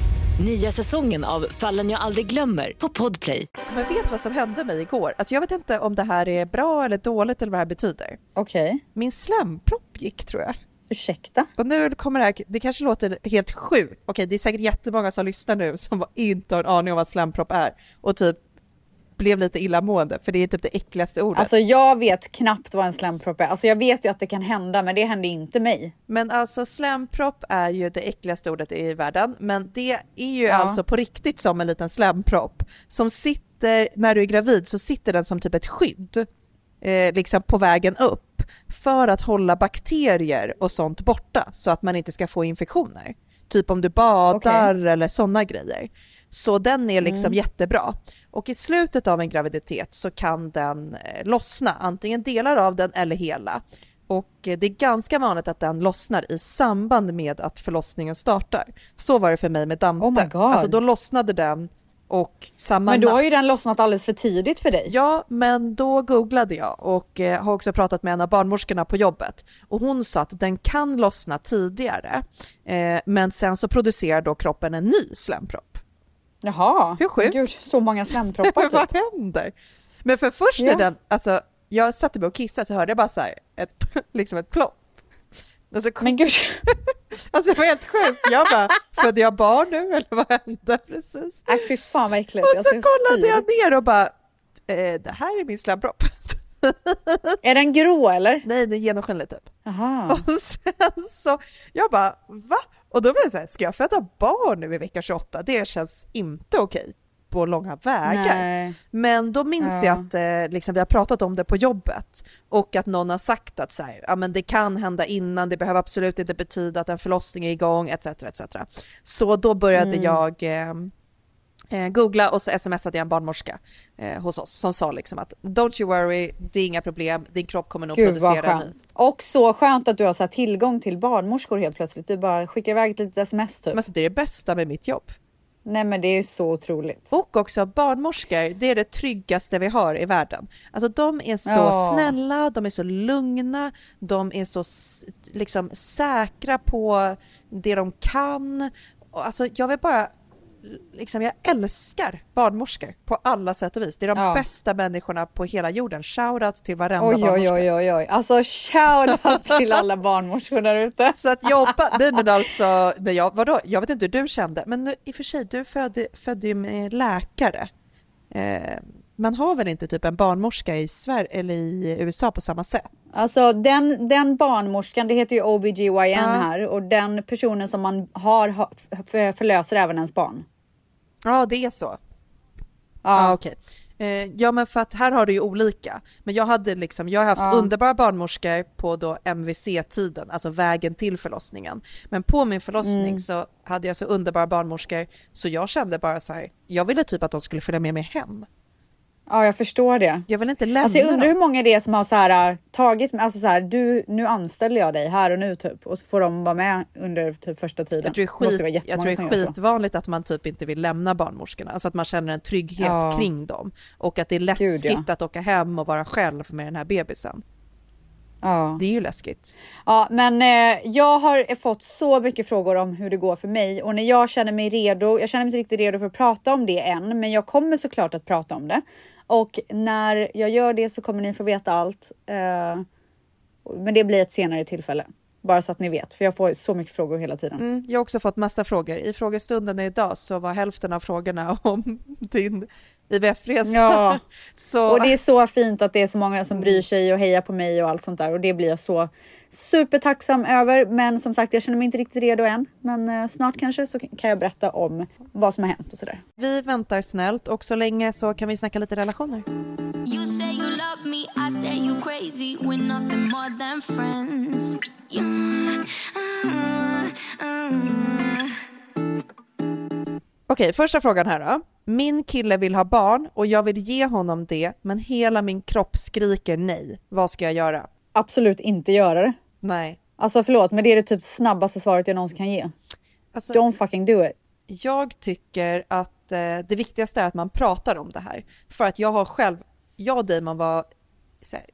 [0.45, 3.47] Nya säsongen av Fallen jag aldrig glömmer på Podplay.
[3.75, 5.13] Men vet vad som hände mig igår?
[5.17, 7.65] Alltså jag vet inte om det här är bra eller dåligt eller vad det här
[7.65, 8.17] betyder.
[8.33, 10.55] Okej, Min slempropp gick tror jag.
[10.89, 11.45] ursäkta.
[11.55, 14.03] Och nu kommer det här, det kanske låter helt sjukt.
[14.05, 17.07] Okej, det är säkert jättemånga som lyssnar nu som inte har en aning om vad
[17.07, 18.37] slempropp är och typ
[19.21, 21.39] blev lite illamående för det är typ det äckligaste ordet.
[21.39, 23.45] Alltså jag vet knappt vad en slempropp är.
[23.47, 25.95] Alltså jag vet ju att det kan hända men det hände inte mig.
[26.05, 30.53] Men alltså slempropp är ju det äckligaste ordet i världen, men det är ju Ja.
[30.55, 35.13] alltså på riktigt som en liten slempropp som sitter, när du är gravid så sitter
[35.13, 36.25] den som typ ett skydd,
[36.81, 38.43] eh, liksom på vägen upp,
[38.83, 43.13] för att hålla bakterier och sånt borta så att man inte ska få infektioner.
[43.49, 45.89] Typ om du badar eller sådana grejer.
[46.33, 47.33] Så den är liksom Mm.
[47.33, 47.93] jättebra.
[48.31, 52.91] Och i slutet av en graviditet så kan den eh, lossna, antingen delar av den
[52.93, 53.61] eller hela.
[54.07, 58.65] Och eh, det är ganska vanligt att den lossnar i samband med att förlossningen startar.
[58.97, 60.05] Så var det för mig med Dante.
[60.05, 60.41] Oh my God.
[60.41, 61.69] Alltså då lossnade den
[62.07, 64.89] och samma Men då natt- har ju den lossnat alldeles för tidigt för dig.
[64.91, 68.97] Ja, men då googlade jag och eh, har också pratat med en av barnmorskorna på
[68.97, 72.23] jobbet och hon sa att den kan lossna tidigare,
[72.65, 75.70] eh, men sen så producerar då kroppen en ny slempropp.
[76.41, 77.33] Jaha, Hur sjukt?
[77.33, 78.71] Gud, så många slemproppar typ.
[78.73, 79.51] Vad händer?
[80.03, 80.75] Men för först när Ja.
[80.77, 84.37] den, alltså jag satte mig och kissade så hörde jag bara så här, ett, liksom
[84.37, 84.77] ett plopp.
[85.75, 86.31] Och så kom, Men gud,
[87.31, 88.19] alltså det var helt sjukt.
[88.31, 88.67] Jag bara,
[89.01, 91.43] födde jag barn nu eller vad hände precis?
[91.47, 92.45] nej fy fan vad äckligt.
[92.47, 94.05] Och så Alltså, jag kollade jag ner och bara,
[94.67, 96.03] eh, det här är min slempropp.
[97.41, 98.41] Är den grå eller?
[98.45, 99.49] Nej, den är genomskinlig typ.
[99.63, 100.11] Jaha.
[100.13, 101.39] Och sen så,
[101.73, 102.57] jag bara, va?
[102.93, 105.41] Och då blev det så här, ska jag föda barn nu i vecka 28?
[105.43, 106.93] Det känns inte okej
[107.29, 108.35] på långa vägar.
[108.37, 108.73] Nej.
[108.89, 109.85] Men då minns Ja.
[109.85, 113.17] jag att eh, liksom, vi har pratat om det på jobbet och att någon har
[113.17, 116.81] sagt att så här, ja, men det kan hända innan, det behöver absolut inte betyda
[116.81, 118.05] att en förlossning är igång, etc.
[118.05, 118.41] etc.
[119.03, 120.03] Så då började Mm.
[120.03, 120.73] jag eh,
[121.71, 123.59] eh, googla och så smsade jag en barnmorska
[123.97, 127.45] eh, hos oss som sa liksom att don't you worry, det är inga problem, din
[127.45, 128.87] kropp kommer nog Gud producera skönt.
[128.93, 132.07] Och så skönt att du har så här tillgång till barnmorskor helt plötsligt.
[132.07, 133.73] Du bara skickar iväg ett litet sms typ.
[133.73, 135.03] Men så det är det bästa med mitt jobb.
[135.63, 137.09] Nej men det är ju så otroligt.
[137.11, 140.47] Och också barnmorskor, det är det tryggaste vi har i världen.
[140.71, 141.91] Alltså de är så Ja.
[141.93, 144.63] snälla, de är så lugna, de är så
[145.31, 147.15] liksom säkra på
[147.49, 148.69] det de kan.
[149.11, 150.09] Alltså jag vill bara,
[150.93, 153.97] liksom jag älskar barnmorskor på alla sätt och vis.
[153.97, 154.33] Det är de Ja.
[154.33, 156.03] bästa människorna på hela jorden.
[156.03, 157.53] Shoutout till varenda Oj barnmorska.
[157.53, 158.07] oj oj oj.
[158.09, 161.13] Alltså shoutout till alla barnmorskor där ute.
[161.15, 164.63] Så att jobba, nej men alltså, nej, jag, vadå, jag vet inte hur du kände,
[164.67, 167.69] men nu, i och för sig, du födde, födde ju med läkare.
[168.29, 168.61] Eh,
[169.15, 172.85] man har väl inte typ en barnmorska i Sverige eller i USA på samma sätt?
[173.13, 176.17] Alltså den, den barnmorskan, det heter ju OBGYN Ja.
[176.19, 178.53] här och den personen som man har
[179.33, 180.43] förlöser även ens barn.
[181.23, 181.97] Ja, det är så.
[183.03, 183.55] Ja, okej.
[183.97, 186.01] Eh, ja, men för att här har du ju olika.
[186.23, 187.51] Men jag hade liksom, jag har haft Ja.
[187.51, 191.81] underbara barnmorskor på då MVC-tiden, alltså vägen till förlossningen.
[192.05, 193.19] Men på min förlossning Mm.
[193.19, 197.23] så hade jag så underbara barnmorskor så jag kände bara så här, jag ville typ
[197.23, 198.45] att de skulle följa med mig hem.
[199.29, 200.21] Ja, jag förstår det.
[200.27, 201.35] Jag vill inte lämna Alltså jag undrar dem.
[201.35, 204.81] hur många det är som har så här tagit, alltså så här, du, nu anställer
[204.81, 207.85] jag dig här och nu typ och så får de vara med under typ första
[207.85, 208.03] tiden.
[208.05, 210.81] Jag tror, det är skit, jag tror det är skitvanligt att man typ inte vill
[210.81, 213.17] lämna barnmorskorna, alltså att man känner en trygghet Ja.
[213.19, 213.71] kring dem.
[213.97, 215.13] Och att det är läskigt Gud, ja.
[215.13, 217.41] att åka hem och vara själv med den här bebisen.
[218.41, 218.77] Ja.
[218.79, 219.57] Det är ju läskigt.
[219.85, 223.83] Ja, men eh, jag har fått så mycket frågor om hur det går för mig
[223.83, 226.53] och när jag känner mig redo, jag känner mig inte riktigt redo för att prata
[226.53, 228.81] om det än, men jag kommer såklart att prata om det.
[229.27, 232.11] Och när jag gör det så kommer ni få veta allt.
[232.25, 232.81] Eh,
[233.77, 235.05] men det blir ett senare tillfälle.
[235.41, 237.59] Bara så att ni vet, för jag får så mycket frågor hela tiden.
[237.59, 238.97] Mm, jag har också fått massa frågor.
[238.97, 242.67] I frågestunden idag så var hälften av frågorna om din
[243.11, 243.69] IVF-resa.
[243.69, 244.19] Ja,
[244.55, 244.89] så...
[244.89, 247.41] och det är så fint att det är så många som bryr sig och hejar
[247.41, 249.09] på mig och allt sånt där och det blir jag så
[249.49, 250.85] supertacksam över.
[250.85, 252.65] Men som sagt, jag känner mig inte riktigt redo än.
[252.79, 256.21] Men eh, snart kanske så kan jag berätta om vad som har hänt och sådär.
[256.35, 259.43] Vi väntar snällt och så länge så kan vi snacka lite relationer.
[260.05, 262.57] You say you love me, I say you crazy.
[262.57, 264.77] We're nothing more than friends.
[265.09, 265.85] Yeah.
[270.47, 271.61] Okej, första frågan här då.
[271.95, 275.97] Min kille vill ha barn och jag vill ge honom det, men hela min kropp
[275.97, 276.99] skriker nej.
[277.09, 277.87] Vad ska jag göra?
[278.11, 279.33] Absolut inte göra det.
[279.59, 279.99] Nej.
[280.15, 282.69] Alltså förlåt, men det är det typ snabbaste svaret jag någonsin kan ge.
[283.33, 284.31] Alltså, Don't fucking do it.
[284.67, 286.37] Jag tycker att eh,
[286.69, 288.45] det viktigaste är att man pratar om det här.
[288.69, 289.57] För att jag har själv,
[289.95, 290.85] jag och Damon var
[291.51, 291.65] här,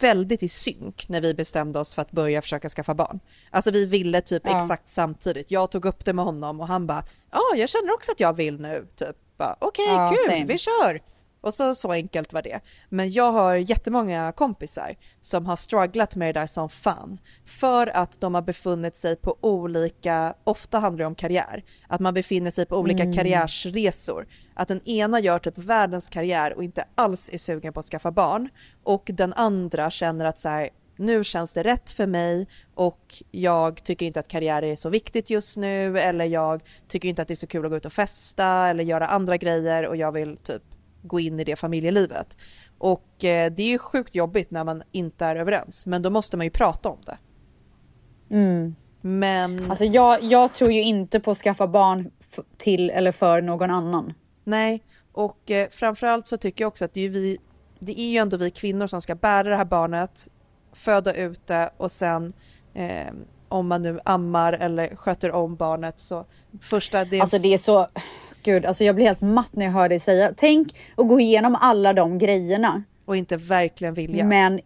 [0.00, 3.20] väldigt i synk när vi bestämde oss för att börja försöka skaffa barn.
[3.50, 4.62] Alltså vi ville typ Ja.
[4.62, 5.50] exakt samtidigt.
[5.50, 8.32] Jag tog upp det med honom och han bara, ja jag känner också att jag
[8.32, 8.86] vill nu.
[8.96, 10.44] Typ bara, okej Ja, kul, same.
[10.44, 11.00] vi kör.
[11.40, 12.60] Och så, så enkelt var det.
[12.88, 17.18] Men jag har jättemånga kompisar som har strugglat med det där som fan.
[17.46, 22.14] För att de har befunnit sig på olika, ofta handlar det om karriär, att man
[22.14, 23.14] befinner sig på olika Mm.
[23.14, 24.26] karriärsresor.
[24.54, 28.10] Att den ena gör typ världens karriär och inte alls är sugen på att skaffa
[28.10, 28.48] barn.
[28.82, 33.84] Och den andra känner att så här, nu känns det rätt för mig och jag
[33.84, 37.34] tycker inte att karriär är så viktigt just nu eller jag tycker inte att det
[37.34, 40.36] är så kul att gå ut och festa eller göra andra grejer och jag vill
[40.36, 40.62] typ
[41.02, 42.36] gå in i det familjelivet.
[42.78, 46.36] Och eh, det är ju sjukt jobbigt när man inte är överens, men då måste
[46.36, 47.18] man ju prata om det.
[48.30, 48.74] Mm.
[49.00, 52.10] Men Alltså jag, jag tror ju inte på att skaffa barn
[52.56, 54.14] till eller för någon annan.
[54.44, 57.38] nej, och eh, framförallt så tycker jag också att det är ju vi,
[57.78, 60.28] det är ju ändå vi kvinnor som ska bära det här barnet,
[60.74, 62.32] föda ut det och sen
[62.74, 63.12] eh,
[63.48, 66.24] om man nu ammar eller sköter om barnet så
[66.60, 67.86] första det Alltså det är så,
[68.42, 70.32] gud alltså jag blir helt matt när jag hör dig säga.
[70.36, 72.82] Tänk att gå igenom alla de grejerna.
[73.04, 74.24] och inte verkligen vilja.
[74.24, 74.60] Men,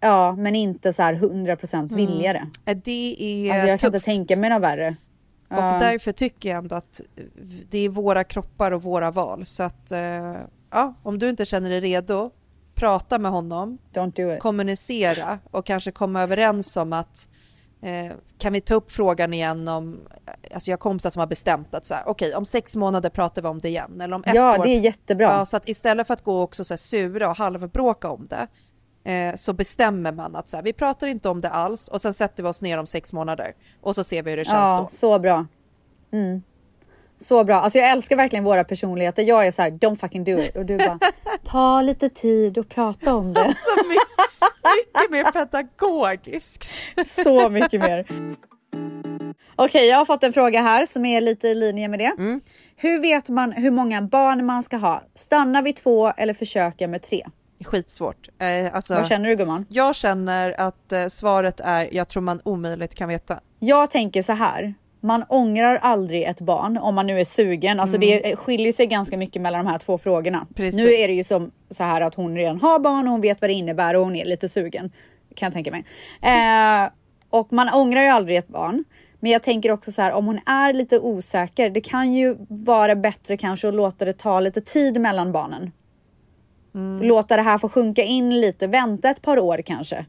[0.00, 2.46] ja, men inte så här 100% vilja det.
[2.70, 4.96] Eh, Det är Alltså jag kan inte tänka mig något värre.
[5.48, 5.78] Och Ja.
[5.80, 7.00] därför tycker jag ändå att
[7.70, 9.46] det är våra kroppar och våra val.
[9.46, 10.34] Så att, eh,
[10.70, 12.30] ja, om du inte känner dig redo,
[12.74, 13.78] prata med honom,
[14.38, 17.28] kommunicera och kanske komma överens om att
[17.82, 20.00] eh, kan vi ta upp frågan igen om,
[20.54, 23.42] alltså jag har kompisar som har bestämt att så här, okej om sex månader pratar
[23.42, 24.64] vi om det igen eller om ett Ja, år.
[24.64, 25.26] det är jättebra.
[25.26, 28.46] Ja, så att istället för att gå också så här sura och halvbråka om det,
[29.12, 32.14] eh, så bestämmer man att så här, vi pratar inte om det alls och sen
[32.14, 34.88] sätter vi oss ner om sex månader och så ser vi hur det känns Ja,
[34.90, 34.96] då.
[34.96, 35.46] så bra.
[36.12, 36.42] Mm.
[37.18, 37.54] Så bra.
[37.56, 39.22] Alltså jag älskar verkligen våra personligheter.
[39.22, 40.56] Jag är så här, don't fucking do it.
[40.56, 40.98] Och du bara,
[41.44, 43.40] ta lite tid och prata om det.
[43.42, 44.08] Så mycket,
[44.98, 46.64] mycket mer pedagogiskt.
[47.24, 48.06] Så mycket mer.
[49.56, 52.12] Okej, jag har fått en fråga här som är lite i linje med det.
[52.18, 52.40] Mm.
[52.76, 55.02] Hur vet man hur många barn man ska ha?
[55.14, 57.22] Stanna vid två eller försöka med tre?
[57.64, 58.28] Skitsvårt.
[58.38, 59.66] Eh, alltså, Vad känner du gumman?
[59.68, 63.40] Jag känner att eh, svaret är, jag tror man omöjligt kan veta.
[63.58, 64.74] Jag tänker så här.
[65.04, 67.80] Man ångrar aldrig ett barn om man nu är sugen.
[67.80, 70.38] Alltså det skiljer sig ganska mycket mellan de här två frågorna.
[70.38, 70.54] Mm.
[70.54, 70.76] Precis.
[70.80, 73.40] Nu är det ju som så här att hon redan har barn och hon vet
[73.40, 74.92] vad det innebär och hon är lite sugen.
[75.34, 75.84] Kan jag tänka mig.
[76.22, 76.90] Eh,
[77.30, 78.84] och man ångrar ju aldrig ett barn.
[79.20, 81.70] Men jag tänker också så här om hon är lite osäker.
[81.70, 85.72] Det kan ju vara bättre kanske att låta det ta lite tid mellan barnen.
[87.02, 88.66] Låta det här få sjunka in lite.
[88.66, 90.06] Vänta ett par år kanske.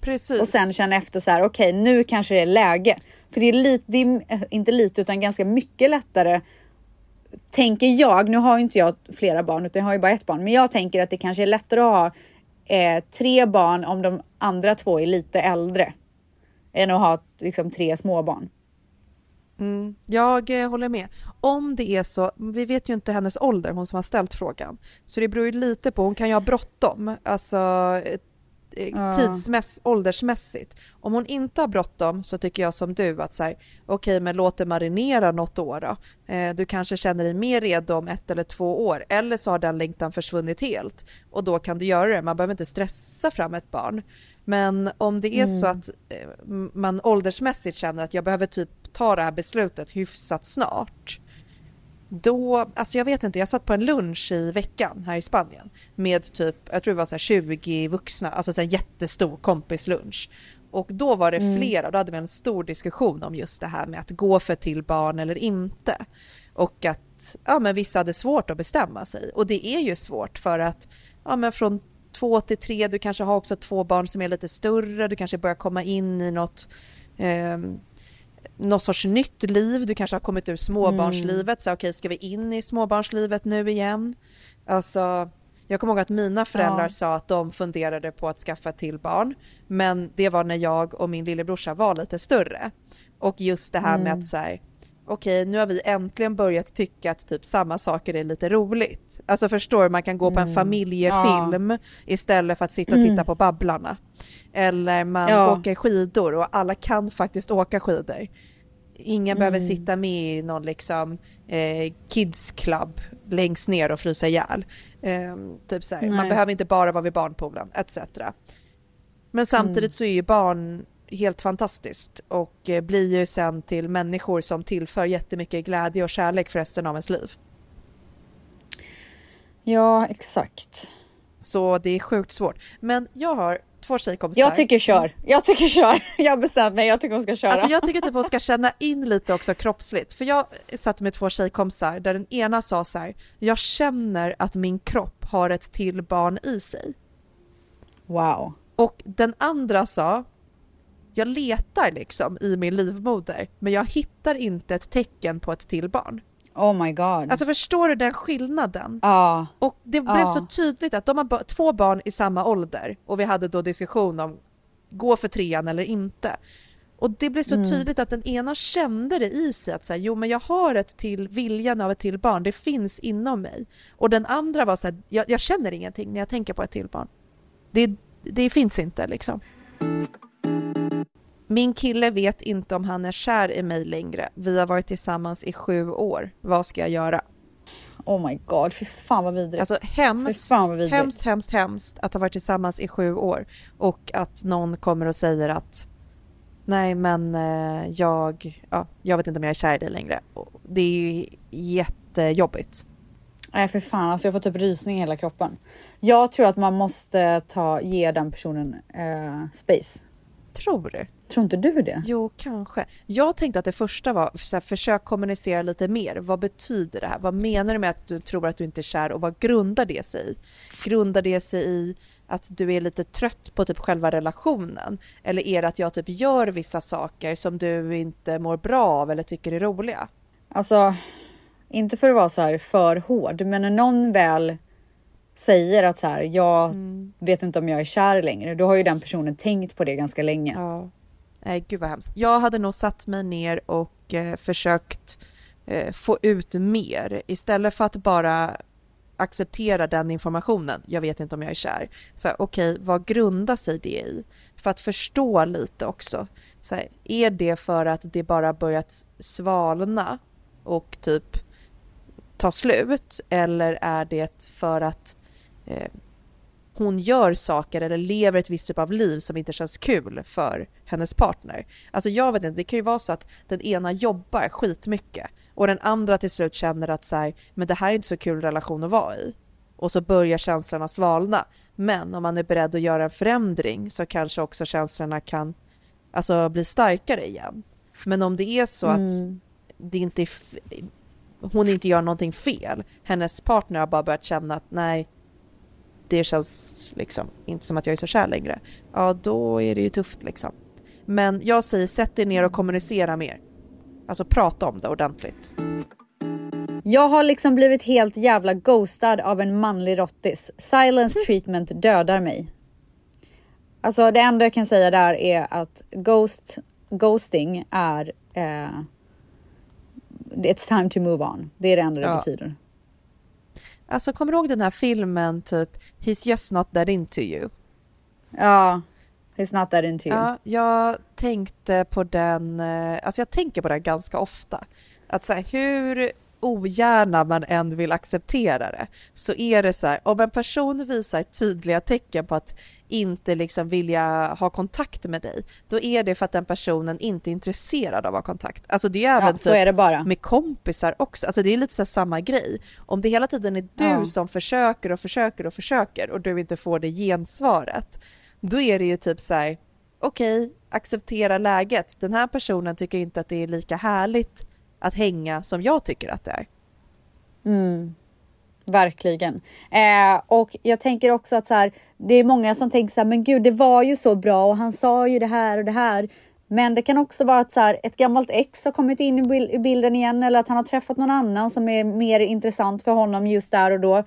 [0.00, 0.40] Precis.
[0.40, 2.98] Och sen känna efter så här, okej nu kanske det är läge.
[3.30, 6.40] För det är lite, det är, eh, inte lite utan ganska mycket lättare.
[7.50, 10.26] Tänker jag, nu har ju inte jag flera barn utan jag har ju bara ett
[10.26, 10.44] barn.
[10.44, 12.10] Men jag tänker att det kanske är lättare att ha
[12.76, 15.92] eh, tre barn om de andra två är lite äldre.
[16.72, 18.48] Än att ha liksom tre småbarn.
[19.60, 21.08] Mm, jag eh, håller med.
[21.40, 24.78] Om det är så, vi vet ju inte hennes ålder, hon som har ställt frågan.
[25.06, 27.56] Så det beror ju lite på, hon kan ju ha bråttom, alltså
[28.86, 29.16] Ja.
[29.16, 30.74] tidsmäss, åldersmässigt.
[31.00, 33.54] Om hon inte har bråttom så tycker jag som du att så här,
[33.86, 35.96] okej men låt det marinera något år då.
[36.34, 39.58] Eh, du kanske känner dig mer redo om ett eller två år, eller så har
[39.58, 41.04] den längtan försvunnit helt.
[41.30, 44.02] Och då kan du göra det, man behöver inte stressa fram ett barn.
[44.44, 45.78] Men om det är så Mm.
[45.78, 46.28] att eh,
[46.72, 51.20] man åldersmässigt känner att jag behöver typ ta det här beslutet hyfsat snart.
[52.08, 55.70] Då, alltså jag vet inte, jag satt på en lunch i veckan här i Spanien
[55.94, 60.30] med typ, jag tror det var så här 20 vuxna, alltså så här jättestor kompislunch.
[60.70, 61.56] Och då var det Mm.
[61.56, 64.54] flera, då hade vi en stor diskussion om just det här med att gå för
[64.54, 65.96] till barn eller inte.
[66.54, 69.30] Och att ja, men vissa hade svårt att bestämma sig.
[69.34, 70.88] Och det är ju svårt för att
[71.24, 71.80] ja, men från
[72.12, 75.38] två till tre, du kanske har också två barn som är lite större, du kanske
[75.38, 76.68] börjar komma in i något
[77.16, 77.80] ehm,
[78.58, 82.52] något sorts nytt liv, du kanske har kommit ur småbarnslivet, så okej ska vi in
[82.52, 84.14] i småbarnslivet nu igen?
[84.66, 85.30] Alltså,
[85.66, 86.88] jag kommer ihåg att mina föräldrar Ja.
[86.88, 89.34] sa att de funderade på att skaffa till barn,
[89.66, 92.70] men det var när jag och min lillebrorsa var lite större.
[93.18, 94.18] Och just det här med Mm.
[94.18, 94.60] att så här,
[95.08, 99.20] okej nu har vi äntligen börjat tycka att typ samma saker är lite roligt.
[99.26, 100.54] Alltså förstår du, man kan gå på en Mm.
[100.54, 103.24] familjefilm istället för att sitta och titta Mm.
[103.26, 103.96] på Babblarna.
[104.52, 105.52] Eller man Ja.
[105.52, 108.26] åker skidor och alla kan faktiskt åka skidor.
[109.00, 109.38] Ingen Mm.
[109.38, 111.18] behöver sitta med i någon liksom
[111.48, 114.64] eh, kids club längst ner och frysa ihjäl.
[115.02, 115.36] Eh,
[115.68, 115.94] typ så.
[116.02, 117.98] Man behöver inte bara vara vid barnpoolen etc.
[119.30, 119.90] Men samtidigt Mm.
[119.90, 125.04] så är ju barn helt fantastiskt och eh, blir ju sen till människor som tillför
[125.04, 127.32] jättemycket glädje och kärlek för resten av ens liv.
[129.64, 130.88] Ja, exakt.
[131.40, 132.56] Så det är sjukt svårt.
[132.80, 134.40] Men jag har två tjejkompisar.
[134.40, 135.16] Jag tycker kör.
[135.26, 136.04] Jag tycker kör.
[136.18, 136.88] Jag bestämt mig.
[136.88, 137.52] Jag tycker hon ska köra.
[137.52, 140.14] Alltså jag tycker typ hon ska känna in lite också kroppsligt.
[140.14, 140.46] För jag
[140.78, 145.24] satt med två tjejkompisar där den ena sa så här, jag känner att min kropp
[145.24, 146.94] har ett till barn i sig.
[148.06, 148.52] Wow.
[148.76, 150.24] Och den andra sa,
[151.18, 155.88] jag letar liksom i min livmoder, men jag hittar inte ett tecken på ett till
[155.88, 156.20] barn.
[156.54, 157.30] Oh my god.
[157.30, 159.00] Alltså förstår du den skillnaden?
[159.02, 159.46] ja.
[159.58, 160.26] Och det blev Ja.
[160.26, 164.20] så tydligt att de har två barn i samma ålder och vi hade då diskussion
[164.20, 164.36] om
[164.90, 166.36] gå för trean eller inte.
[166.98, 167.70] Och det blev så Mm.
[167.70, 170.96] tydligt att den ena kände det i sig att säga, jo men jag har ett
[170.96, 173.66] till, viljan av ett till barn, det finns inom mig.
[173.96, 176.70] Och den andra var så här, jag, jag känner ingenting när jag tänker på ett
[176.70, 177.08] till barn.
[177.70, 177.90] Det,
[178.22, 179.40] det finns inte liksom.
[181.50, 184.28] Min kille vet inte om han är kär i mig längre.
[184.34, 186.30] Vi har varit tillsammans i sju år.
[186.40, 187.20] Vad ska jag göra?
[188.04, 188.72] Oh my god.
[188.72, 189.60] Fy fan vad vidrigt.
[189.60, 190.92] Alltså hemskt, vidrigt.
[190.92, 193.46] hemskt, hemskt, hemskt att ha varit tillsammans i sju år
[193.78, 195.88] och att någon kommer och säger att
[196.64, 200.20] nej men eh, jag, ja, jag vet inte om jag är kär i dig längre.
[200.62, 202.86] Det är ju jättejobbigt.
[203.52, 205.56] Nej för fan, alltså jag får typ rysning i hela kroppen.
[206.00, 210.04] Jag tror att man måste ta, ge den personen eh, space.
[210.52, 211.06] Tror du?
[211.28, 212.02] Tror inte du det?
[212.06, 212.86] Jo, kanske.
[213.06, 216.16] Jag tänkte att det första var så här, försök kommunicera lite mer.
[216.16, 217.18] Vad betyder det här?
[217.18, 219.84] Vad menar du med att du tror att du inte är kär och vad grundar
[219.84, 220.36] det sig i?
[220.84, 224.98] Grundar det sig i att du är lite trött på typ själva relationen?
[225.22, 229.10] Eller är det att jag typ gör vissa saker som du inte mår bra av
[229.10, 230.08] eller tycker är roliga?
[230.48, 230.94] Alltså,
[231.68, 234.56] inte för att vara så här för hård, men när någon väl
[235.34, 237.12] säger att så här, jag Mm.
[237.18, 238.54] vet inte om jag är kär längre.
[238.54, 240.52] Då har ju den personen tänkt på det ganska länge.
[240.52, 240.88] Ja.
[241.48, 242.12] Nej, gud vad hemskt.
[242.14, 245.18] Jag hade nog satt mig ner och eh, försökt
[245.66, 248.56] eh, få ut mer istället för att bara
[249.16, 250.82] acceptera den informationen.
[250.86, 251.90] Jag vet inte om jag är kär.
[252.14, 254.24] Så här, okej, vad grundar sig det i?
[254.56, 256.26] För att förstå lite också.
[256.60, 260.18] Så här, är det för att det bara börjat svalna
[260.64, 261.36] och typ
[262.36, 263.20] ta slut?
[263.28, 265.16] Eller är det för att
[265.66, 265.90] eh,
[266.78, 270.68] hon gör saker eller lever ett visst typ av liv som inte känns kul för
[270.84, 271.66] hennes partner.
[271.90, 275.66] Alltså jag vet inte, det kan ju vara så att den ena jobbar skitmycket och
[275.66, 278.40] den andra till slut känner att så här, men det här är inte så kul
[278.40, 279.34] relation att vara i.
[279.76, 281.46] Och så börjar känslorna svalna.
[281.74, 285.54] Men om man är beredd att göra en förändring så kanske också känslorna kan
[286.10, 287.62] alltså, bli starkare igen.
[288.06, 289.40] Men om det är så att Mm.
[289.78, 290.28] det inte är
[291.40, 295.08] hon inte gör någonting fel, hennes partner har bara börjat känna att nej,
[296.08, 298.60] det känns liksom inte som att jag är så kär längre.
[298.92, 300.52] Ja, då är det ju tufft liksom.
[301.04, 303.40] Men jag säger sätt er ner och kommunicera mer.
[304.08, 305.54] Alltså prata om det ordentligt.
[306.84, 310.50] Jag har liksom blivit helt jävla ghostad av en manlig rottis.
[310.56, 312.46] Silence treatment dödar mig.
[313.80, 316.58] Alltså det enda jag kan säga där är att ghost,
[316.90, 318.68] ghosting är eh,
[320.36, 321.50] It's time to move on.
[321.58, 322.16] Det är det enda det Ja.
[322.16, 322.54] betyder.
[323.88, 327.48] Alltså kommer du ihåg den här filmen typ He's just not that into you?
[328.30, 328.82] Ja,
[329.36, 330.18] it's not that into you.
[330.18, 334.64] Ja, jag tänkte på den, eh, alltså jag tänker på det ganska ofta.
[335.06, 340.00] Att så här, hur ogärna man än vill acceptera det, så är det så här,
[340.02, 342.54] om en person visar tydliga tecken på att
[342.88, 347.30] inte liksom vilja ha kontakt med dig, då är det för att den personen inte
[347.30, 348.64] är intresserad av att ha kontakt.
[348.68, 350.04] Alltså det är Ja, även så är det bara.
[350.04, 352.60] med kompisar också, alltså det är lite så samma grej.
[352.86, 354.06] Om det hela tiden är du Ja.
[354.06, 358.00] som försöker och försöker och försöker och du inte får det gensvaret,
[358.40, 359.58] då är det ju typ så här,
[360.00, 362.00] okej, acceptera läget.
[362.00, 364.46] Den här personen tycker inte att det är lika härligt
[364.78, 366.46] att hänga som jag tycker att det är.
[367.46, 367.94] Mm,
[368.64, 369.34] verkligen.
[369.70, 373.08] Eh, och jag tänker också att så här, det är många som tänker så här,
[373.08, 375.70] men gud, det var ju så bra och han sa ju det här och det
[375.72, 376.08] här.
[376.50, 379.22] Men det kan också vara att så här, ett gammalt ex har kommit in i,
[379.22, 382.82] bil- i bilden igen eller att han har träffat någon annan som är mer intressant
[382.82, 384.04] för honom just där och då.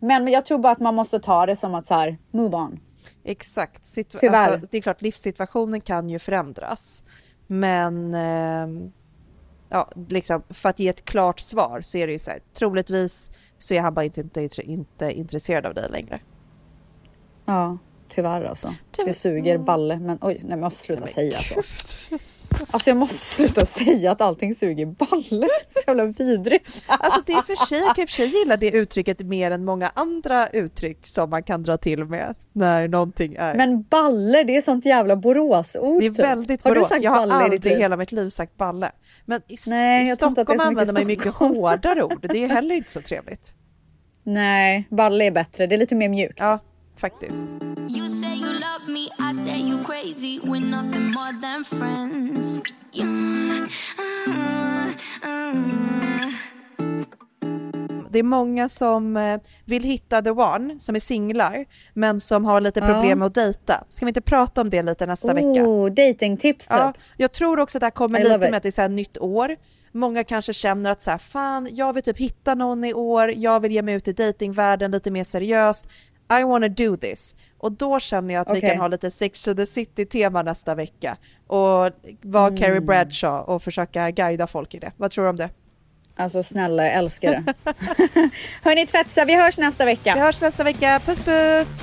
[0.00, 2.80] Men, jag tror bara att man måste ta det som att så här, move on.
[3.24, 3.82] Exakt.
[3.84, 4.48] Situ- Tyvärr.
[4.52, 7.02] Alltså, det är klart, livssituationen kan ju förändras.
[7.46, 8.92] Men ehm,
[9.68, 13.30] ja, liksom, för att ge ett klart svar så är det ju så här, troligtvis
[13.58, 16.20] så är han bara inte, inte, inte intresserad av dig längre.
[17.44, 18.74] Ja, tyvärr alltså.
[19.04, 19.98] Det suger balle.
[19.98, 21.62] Men oj, nej men sluta säga så.
[22.70, 25.48] Alltså jag måste sluta säga att allting suger balle.
[25.68, 26.84] Så jävla vidrigt.
[26.86, 29.50] Alltså det är för sig, jag kan i och för sig gilla det uttrycket mer
[29.50, 33.54] än många andra uttryck som man kan dra till med när någonting är.
[33.54, 36.00] Men balle, det är sånt jävla Boråsord.
[36.00, 36.18] det är typ.
[36.18, 36.88] väldigt Har du Borås.
[36.88, 38.92] sagt Jag har aldrig i hela mitt liv sagt balle.
[39.24, 42.26] Men i, Nej, i Stockholm använder man ju mycket hårdare ord.
[42.32, 43.52] Det är heller inte så trevligt.
[44.22, 45.66] Nej, balle är bättre.
[45.66, 46.40] Det är lite mer mjukt.
[46.40, 46.58] Ja,
[46.98, 47.44] faktiskt.
[47.88, 50.40] You say you love me, I say you crazy.
[50.40, 52.60] We're nothing more than friends.
[52.92, 53.06] Yeah.
[54.28, 54.92] Uh,
[55.24, 55.88] uh.
[58.10, 62.60] Det är många som eh, vill hitta the one, som är singlar, men som har
[62.60, 63.16] lite problem Ja.
[63.16, 63.84] med att dejta.
[63.90, 65.46] Ska vi inte prata om det lite nästa vecka?
[65.46, 66.76] Oh, datingtips typ.
[66.78, 68.82] Ja, jag tror också att det här kommer I lite med att det är så
[68.82, 69.56] här nytt år.
[69.92, 73.60] Många kanske känner att så här, fan, jag vill typ hitta någon i år, jag
[73.60, 75.86] vill ge mig ut i datingvärlden lite mer seriöst.
[76.40, 77.34] I wanna do this.
[77.58, 78.70] Och då känner jag att vi Okej.
[78.70, 81.16] kan ha lite Sex to the City-tema nästa vecka.
[81.46, 81.58] Och
[82.22, 82.56] vara Mm.
[82.56, 84.92] Carrie Bradshaw och försöka guida folk i det.
[84.96, 85.50] Vad tror du om det?
[86.16, 87.54] Alltså snälla, jag älskar det.
[88.62, 90.14] Hörni tvättisar, vi hörs nästa vecka.
[90.14, 91.82] Vi hörs nästa vecka, puss puss!